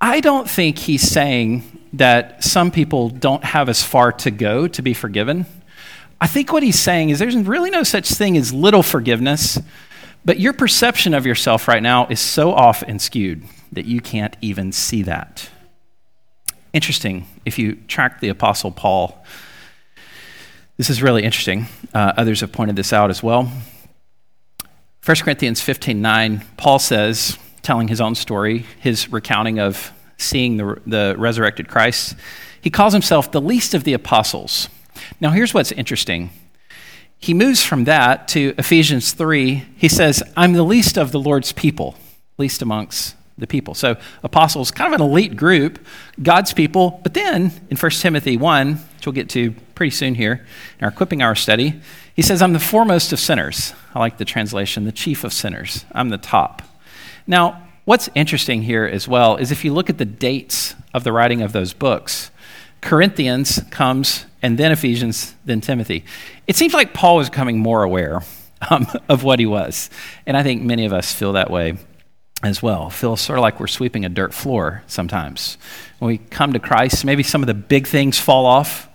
I 0.00 0.20
don't 0.20 0.48
think 0.48 0.78
he's 0.78 1.02
saying 1.02 1.78
that 1.92 2.42
some 2.42 2.70
people 2.70 3.10
don't 3.10 3.44
have 3.44 3.68
as 3.68 3.82
far 3.82 4.12
to 4.12 4.30
go 4.30 4.66
to 4.68 4.82
be 4.82 4.94
forgiven. 4.94 5.46
I 6.20 6.26
think 6.26 6.52
what 6.52 6.62
he's 6.62 6.78
saying 6.78 7.10
is 7.10 7.18
there's 7.18 7.36
really 7.36 7.70
no 7.70 7.82
such 7.82 8.08
thing 8.08 8.36
as 8.36 8.52
little 8.52 8.82
forgiveness, 8.82 9.58
but 10.24 10.40
your 10.40 10.52
perception 10.52 11.14
of 11.14 11.26
yourself 11.26 11.68
right 11.68 11.82
now 11.82 12.06
is 12.06 12.20
so 12.20 12.52
off 12.52 12.82
and 12.82 13.00
skewed 13.00 13.42
that 13.72 13.86
you 13.86 14.00
can't 14.00 14.36
even 14.40 14.72
see 14.72 15.02
that. 15.02 15.48
Interesting 16.72 17.26
if 17.44 17.58
you 17.58 17.76
track 17.88 18.20
the 18.20 18.28
Apostle 18.28 18.70
Paul. 18.70 19.24
This 20.76 20.90
is 20.90 21.02
really 21.02 21.22
interesting. 21.22 21.66
Uh, 21.92 22.12
others 22.16 22.40
have 22.40 22.52
pointed 22.52 22.76
this 22.76 22.92
out 22.92 23.10
as 23.10 23.22
well. 23.22 23.50
1 25.04 25.16
Corinthians 25.18 25.60
15 25.60 26.00
9, 26.00 26.44
Paul 26.56 26.78
says, 26.78 27.38
telling 27.62 27.88
his 27.88 28.00
own 28.00 28.14
story, 28.14 28.64
his 28.80 29.10
recounting 29.10 29.58
of 29.58 29.92
seeing 30.16 30.56
the, 30.56 30.80
the 30.86 31.14
resurrected 31.18 31.68
Christ, 31.68 32.16
he 32.60 32.70
calls 32.70 32.92
himself 32.92 33.30
the 33.30 33.40
least 33.40 33.74
of 33.74 33.84
the 33.84 33.92
apostles. 33.92 34.68
Now, 35.20 35.30
here's 35.30 35.54
what's 35.54 35.72
interesting. 35.72 36.30
He 37.18 37.34
moves 37.34 37.62
from 37.62 37.84
that 37.84 38.28
to 38.28 38.54
Ephesians 38.56 39.12
3. 39.12 39.66
He 39.76 39.88
says, 39.88 40.22
I'm 40.36 40.52
the 40.52 40.62
least 40.62 40.96
of 40.96 41.12
the 41.12 41.20
Lord's 41.20 41.52
people, 41.52 41.96
least 42.38 42.62
amongst 42.62 43.14
the 43.40 43.46
people. 43.46 43.74
So, 43.74 43.96
apostles, 44.22 44.70
kind 44.70 44.92
of 44.92 45.00
an 45.00 45.06
elite 45.06 45.36
group, 45.36 45.84
God's 46.22 46.52
people. 46.52 47.00
But 47.02 47.14
then 47.14 47.52
in 47.70 47.76
1 47.76 47.90
Timothy 47.92 48.36
1, 48.36 48.74
which 48.74 49.06
we'll 49.06 49.12
get 49.12 49.28
to 49.30 49.52
pretty 49.74 49.90
soon 49.90 50.14
here 50.14 50.46
in 50.78 50.84
our 50.84 50.90
equipping 50.90 51.22
hour 51.22 51.34
study, 51.34 51.80
he 52.14 52.22
says, 52.22 52.42
I'm 52.42 52.52
the 52.52 52.60
foremost 52.60 53.12
of 53.12 53.18
sinners. 53.18 53.72
I 53.94 53.98
like 53.98 54.18
the 54.18 54.24
translation, 54.24 54.84
the 54.84 54.92
chief 54.92 55.24
of 55.24 55.32
sinners. 55.32 55.84
I'm 55.92 56.10
the 56.10 56.18
top. 56.18 56.62
Now, 57.26 57.66
what's 57.84 58.08
interesting 58.14 58.62
here 58.62 58.84
as 58.84 59.08
well 59.08 59.36
is 59.36 59.50
if 59.50 59.64
you 59.64 59.72
look 59.72 59.88
at 59.88 59.98
the 59.98 60.04
dates 60.04 60.74
of 60.92 61.02
the 61.04 61.12
writing 61.12 61.42
of 61.42 61.52
those 61.52 61.72
books, 61.72 62.30
Corinthians 62.80 63.62
comes, 63.70 64.26
and 64.42 64.58
then 64.58 64.72
Ephesians, 64.72 65.34
then 65.44 65.60
Timothy. 65.60 66.04
It 66.46 66.56
seems 66.56 66.74
like 66.74 66.94
Paul 66.94 67.16
was 67.16 67.30
becoming 67.30 67.58
more 67.58 67.82
aware 67.82 68.22
um, 68.70 68.86
of 69.08 69.22
what 69.22 69.38
he 69.38 69.46
was. 69.46 69.90
And 70.26 70.36
I 70.36 70.42
think 70.42 70.62
many 70.62 70.84
of 70.84 70.92
us 70.92 71.12
feel 71.12 71.32
that 71.32 71.50
way 71.50 71.78
as 72.42 72.62
well. 72.62 72.88
feels 72.90 73.20
sort 73.20 73.38
of 73.38 73.42
like 73.42 73.60
we're 73.60 73.66
sweeping 73.66 74.04
a 74.04 74.08
dirt 74.08 74.32
floor 74.32 74.82
sometimes. 74.86 75.58
When 75.98 76.08
we 76.08 76.18
come 76.18 76.52
to 76.54 76.58
Christ, 76.58 77.04
maybe 77.04 77.22
some 77.22 77.42
of 77.42 77.46
the 77.46 77.54
big 77.54 77.86
things 77.86 78.18
fall 78.18 78.46
off, 78.46 78.88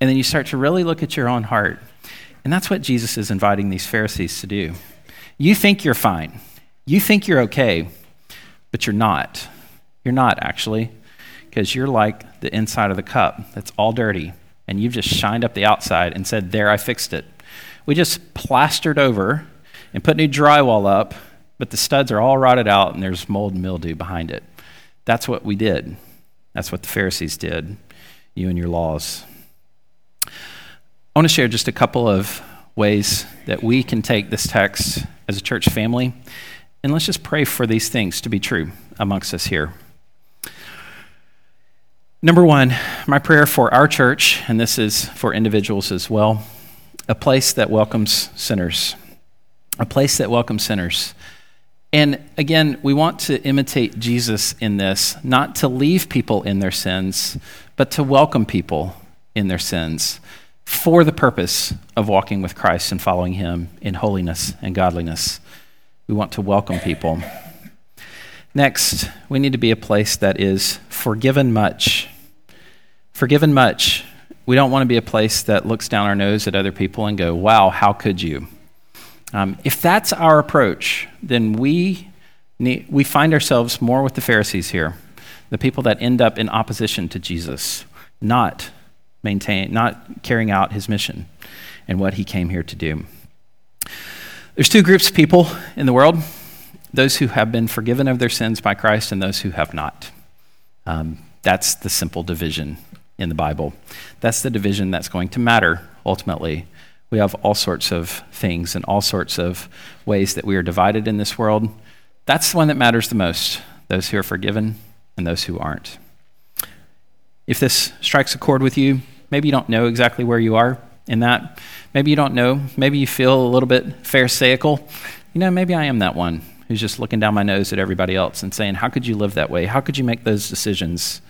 and 0.00 0.08
then 0.08 0.16
you 0.16 0.22
start 0.22 0.46
to 0.48 0.56
really 0.56 0.84
look 0.84 1.02
at 1.02 1.16
your 1.16 1.28
own 1.28 1.44
heart 1.44 1.80
and 2.44 2.52
that's 2.52 2.68
what 2.68 2.82
Jesus 2.82 3.16
is 3.16 3.30
inviting 3.30 3.70
these 3.70 3.86
Pharisees 3.86 4.40
to 4.42 4.46
do. 4.46 4.74
You 5.38 5.54
think 5.54 5.84
you're 5.84 5.94
fine, 5.94 6.40
you 6.84 7.00
think 7.00 7.26
you're 7.26 7.40
okay, 7.42 7.88
but 8.70 8.86
you're 8.86 8.94
not. 8.94 9.48
You're 10.04 10.12
not, 10.12 10.38
actually, 10.42 10.90
because 11.48 11.74
you're 11.74 11.86
like 11.86 12.40
the 12.40 12.54
inside 12.54 12.90
of 12.90 12.96
the 12.96 13.02
cup 13.02 13.54
that's 13.54 13.72
all 13.78 13.92
dirty, 13.92 14.34
and 14.68 14.78
you've 14.78 14.92
just 14.92 15.08
shined 15.08 15.44
up 15.44 15.54
the 15.54 15.64
outside 15.64 16.12
and 16.12 16.26
said, 16.26 16.52
There, 16.52 16.68
I 16.68 16.76
fixed 16.76 17.14
it. 17.14 17.24
We 17.86 17.94
just 17.94 18.34
plastered 18.34 18.98
over 18.98 19.46
and 19.94 20.04
put 20.04 20.18
new 20.18 20.28
drywall 20.28 20.86
up, 20.86 21.14
but 21.58 21.70
the 21.70 21.76
studs 21.76 22.10
are 22.10 22.20
all 22.20 22.38
rotted 22.38 22.68
out 22.68 22.94
and 22.94 23.02
there's 23.02 23.28
mold 23.28 23.54
and 23.54 23.62
mildew 23.62 23.94
behind 23.94 24.30
it. 24.30 24.42
That's 25.04 25.28
what 25.28 25.44
we 25.44 25.56
did. 25.56 25.96
That's 26.52 26.72
what 26.72 26.82
the 26.82 26.88
Pharisees 26.88 27.36
did, 27.36 27.76
you 28.34 28.48
and 28.48 28.56
your 28.56 28.68
laws. 28.68 29.24
I 30.26 30.30
want 31.16 31.28
to 31.28 31.34
share 31.34 31.48
just 31.48 31.68
a 31.68 31.72
couple 31.72 32.08
of 32.08 32.42
ways 32.76 33.24
that 33.46 33.62
we 33.62 33.82
can 33.82 34.02
take 34.02 34.30
this 34.30 34.46
text 34.46 35.04
as 35.28 35.36
a 35.36 35.40
church 35.40 35.68
family, 35.68 36.12
and 36.82 36.92
let's 36.92 37.06
just 37.06 37.22
pray 37.22 37.44
for 37.44 37.66
these 37.66 37.88
things 37.88 38.20
to 38.22 38.28
be 38.28 38.40
true 38.40 38.72
amongst 38.98 39.32
us 39.32 39.46
here. 39.46 39.74
Number 42.20 42.44
one, 42.44 42.74
my 43.06 43.18
prayer 43.18 43.46
for 43.46 43.72
our 43.72 43.86
church, 43.86 44.42
and 44.48 44.58
this 44.58 44.78
is 44.78 45.08
for 45.10 45.34
individuals 45.34 45.92
as 45.92 46.08
well, 46.08 46.42
a 47.08 47.14
place 47.14 47.52
that 47.52 47.70
welcomes 47.70 48.30
sinners. 48.34 48.96
A 49.78 49.86
place 49.86 50.18
that 50.18 50.30
welcomes 50.30 50.64
sinners. 50.64 51.14
And 51.94 52.18
again, 52.36 52.80
we 52.82 52.92
want 52.92 53.20
to 53.20 53.40
imitate 53.44 54.00
Jesus 54.00 54.56
in 54.58 54.78
this, 54.78 55.16
not 55.22 55.54
to 55.56 55.68
leave 55.68 56.08
people 56.08 56.42
in 56.42 56.58
their 56.58 56.72
sins, 56.72 57.38
but 57.76 57.92
to 57.92 58.02
welcome 58.02 58.46
people 58.46 58.96
in 59.36 59.46
their 59.46 59.60
sins 59.60 60.18
for 60.64 61.04
the 61.04 61.12
purpose 61.12 61.72
of 61.96 62.08
walking 62.08 62.42
with 62.42 62.56
Christ 62.56 62.90
and 62.90 63.00
following 63.00 63.34
Him 63.34 63.68
in 63.80 63.94
holiness 63.94 64.54
and 64.60 64.74
godliness. 64.74 65.38
We 66.08 66.16
want 66.16 66.32
to 66.32 66.40
welcome 66.40 66.80
people. 66.80 67.22
Next, 68.56 69.08
we 69.28 69.38
need 69.38 69.52
to 69.52 69.58
be 69.58 69.70
a 69.70 69.76
place 69.76 70.16
that 70.16 70.40
is 70.40 70.80
forgiven 70.88 71.52
much. 71.52 72.08
Forgiven 73.12 73.54
much. 73.54 74.04
We 74.46 74.56
don't 74.56 74.72
want 74.72 74.82
to 74.82 74.88
be 74.88 74.96
a 74.96 75.02
place 75.02 75.42
that 75.44 75.64
looks 75.64 75.88
down 75.88 76.08
our 76.08 76.16
nose 76.16 76.48
at 76.48 76.56
other 76.56 76.72
people 76.72 77.06
and 77.06 77.16
go, 77.16 77.36
wow, 77.36 77.70
how 77.70 77.92
could 77.92 78.20
you? 78.20 78.48
Um, 79.32 79.58
if 79.64 79.80
that's 79.80 80.12
our 80.12 80.38
approach, 80.38 81.08
then 81.22 81.54
we, 81.54 82.08
need, 82.58 82.86
we 82.88 83.04
find 83.04 83.32
ourselves 83.32 83.82
more 83.82 84.02
with 84.02 84.14
the 84.14 84.20
Pharisees 84.20 84.70
here, 84.70 84.96
the 85.50 85.58
people 85.58 85.82
that 85.84 86.00
end 86.00 86.20
up 86.20 86.38
in 86.38 86.48
opposition 86.48 87.08
to 87.10 87.18
Jesus, 87.18 87.84
not 88.20 88.70
maintain, 89.22 89.72
not 89.72 90.22
carrying 90.22 90.50
out 90.50 90.72
his 90.72 90.88
mission 90.88 91.26
and 91.88 91.98
what 91.98 92.14
he 92.14 92.24
came 92.24 92.50
here 92.50 92.62
to 92.62 92.76
do. 92.76 93.04
There's 94.54 94.68
two 94.68 94.82
groups 94.82 95.08
of 95.08 95.14
people 95.14 95.48
in 95.76 95.86
the 95.86 95.92
world 95.92 96.18
those 96.92 97.16
who 97.16 97.26
have 97.26 97.50
been 97.50 97.66
forgiven 97.66 98.06
of 98.06 98.20
their 98.20 98.28
sins 98.28 98.60
by 98.60 98.72
Christ 98.72 99.10
and 99.10 99.20
those 99.20 99.40
who 99.40 99.50
have 99.50 99.74
not. 99.74 100.12
Um, 100.86 101.18
that's 101.42 101.74
the 101.74 101.90
simple 101.90 102.22
division 102.22 102.78
in 103.18 103.28
the 103.28 103.34
Bible. 103.34 103.74
That's 104.20 104.42
the 104.42 104.50
division 104.50 104.92
that's 104.92 105.08
going 105.08 105.28
to 105.30 105.40
matter 105.40 105.88
ultimately. 106.06 106.66
We 107.10 107.18
have 107.18 107.34
all 107.36 107.54
sorts 107.54 107.92
of 107.92 108.22
things 108.32 108.74
and 108.74 108.84
all 108.86 109.00
sorts 109.00 109.38
of 109.38 109.68
ways 110.04 110.34
that 110.34 110.44
we 110.44 110.56
are 110.56 110.62
divided 110.62 111.06
in 111.06 111.16
this 111.16 111.38
world. 111.38 111.68
That's 112.26 112.52
the 112.52 112.58
one 112.58 112.68
that 112.68 112.76
matters 112.76 113.08
the 113.08 113.14
most 113.14 113.62
those 113.88 114.08
who 114.08 114.18
are 114.18 114.22
forgiven 114.22 114.76
and 115.16 115.26
those 115.26 115.44
who 115.44 115.58
aren't. 115.58 115.98
If 117.46 117.60
this 117.60 117.92
strikes 118.00 118.34
a 118.34 118.38
chord 118.38 118.62
with 118.62 118.78
you, 118.78 119.02
Maybe 119.34 119.48
you 119.48 119.52
don't 119.52 119.68
know 119.68 119.86
exactly 119.86 120.24
where 120.24 120.38
you 120.38 120.54
are 120.54 120.78
in 121.08 121.18
that. 121.18 121.58
Maybe 121.92 122.10
you 122.10 122.14
don't 122.14 122.34
know. 122.34 122.60
Maybe 122.76 122.98
you 122.98 123.06
feel 123.08 123.34
a 123.34 123.48
little 123.48 123.66
bit 123.66 123.84
pharisaical. 124.04 124.88
You 125.32 125.40
know, 125.40 125.50
maybe 125.50 125.74
I 125.74 125.86
am 125.86 125.98
that 125.98 126.14
one 126.14 126.42
who's 126.68 126.80
just 126.80 127.00
looking 127.00 127.18
down 127.18 127.34
my 127.34 127.42
nose 127.42 127.72
at 127.72 127.80
everybody 127.80 128.14
else 128.14 128.44
and 128.44 128.54
saying, 128.54 128.76
How 128.76 128.88
could 128.88 129.08
you 129.08 129.16
live 129.16 129.34
that 129.34 129.50
way? 129.50 129.66
How 129.66 129.80
could 129.80 129.98
you 129.98 130.04
make 130.04 130.22
those 130.22 130.48
decisions? 130.48 131.20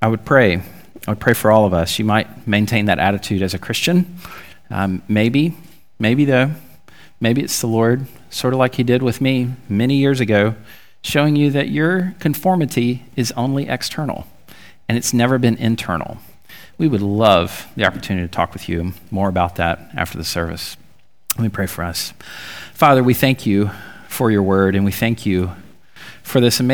I 0.00 0.08
would 0.08 0.24
pray. 0.24 0.62
I 1.06 1.10
would 1.10 1.20
pray 1.20 1.34
for 1.34 1.50
all 1.50 1.66
of 1.66 1.74
us. 1.74 1.98
You 1.98 2.06
might 2.06 2.46
maintain 2.48 2.86
that 2.86 2.98
attitude 2.98 3.42
as 3.42 3.52
a 3.52 3.58
Christian. 3.58 4.16
Um, 4.70 5.02
maybe, 5.08 5.56
maybe 5.98 6.24
though, 6.24 6.52
maybe 7.20 7.42
it's 7.42 7.60
the 7.60 7.66
Lord, 7.66 8.06
sort 8.30 8.54
of 8.54 8.58
like 8.58 8.76
He 8.76 8.82
did 8.82 9.02
with 9.02 9.20
me 9.20 9.54
many 9.68 9.96
years 9.96 10.20
ago, 10.20 10.54
showing 11.02 11.36
you 11.36 11.50
that 11.50 11.70
your 11.70 12.14
conformity 12.18 13.04
is 13.16 13.32
only 13.32 13.68
external 13.68 14.26
and 14.88 14.96
it's 14.98 15.12
never 15.12 15.38
been 15.38 15.56
internal 15.56 16.18
we 16.80 16.88
would 16.88 17.02
love 17.02 17.70
the 17.76 17.84
opportunity 17.84 18.26
to 18.26 18.32
talk 18.32 18.54
with 18.54 18.66
you 18.66 18.94
more 19.10 19.28
about 19.28 19.56
that 19.56 19.90
after 19.94 20.16
the 20.16 20.24
service. 20.24 20.78
Let 21.36 21.42
me 21.42 21.48
pray 21.50 21.66
for 21.66 21.84
us. 21.84 22.14
Father, 22.72 23.02
we 23.04 23.12
thank 23.12 23.44
you 23.44 23.70
for 24.08 24.30
your 24.30 24.42
word, 24.42 24.74
and 24.74 24.86
we 24.86 24.90
thank 24.90 25.26
you 25.26 25.52
for 26.22 26.40
this 26.40 26.58
amazing. 26.58 26.68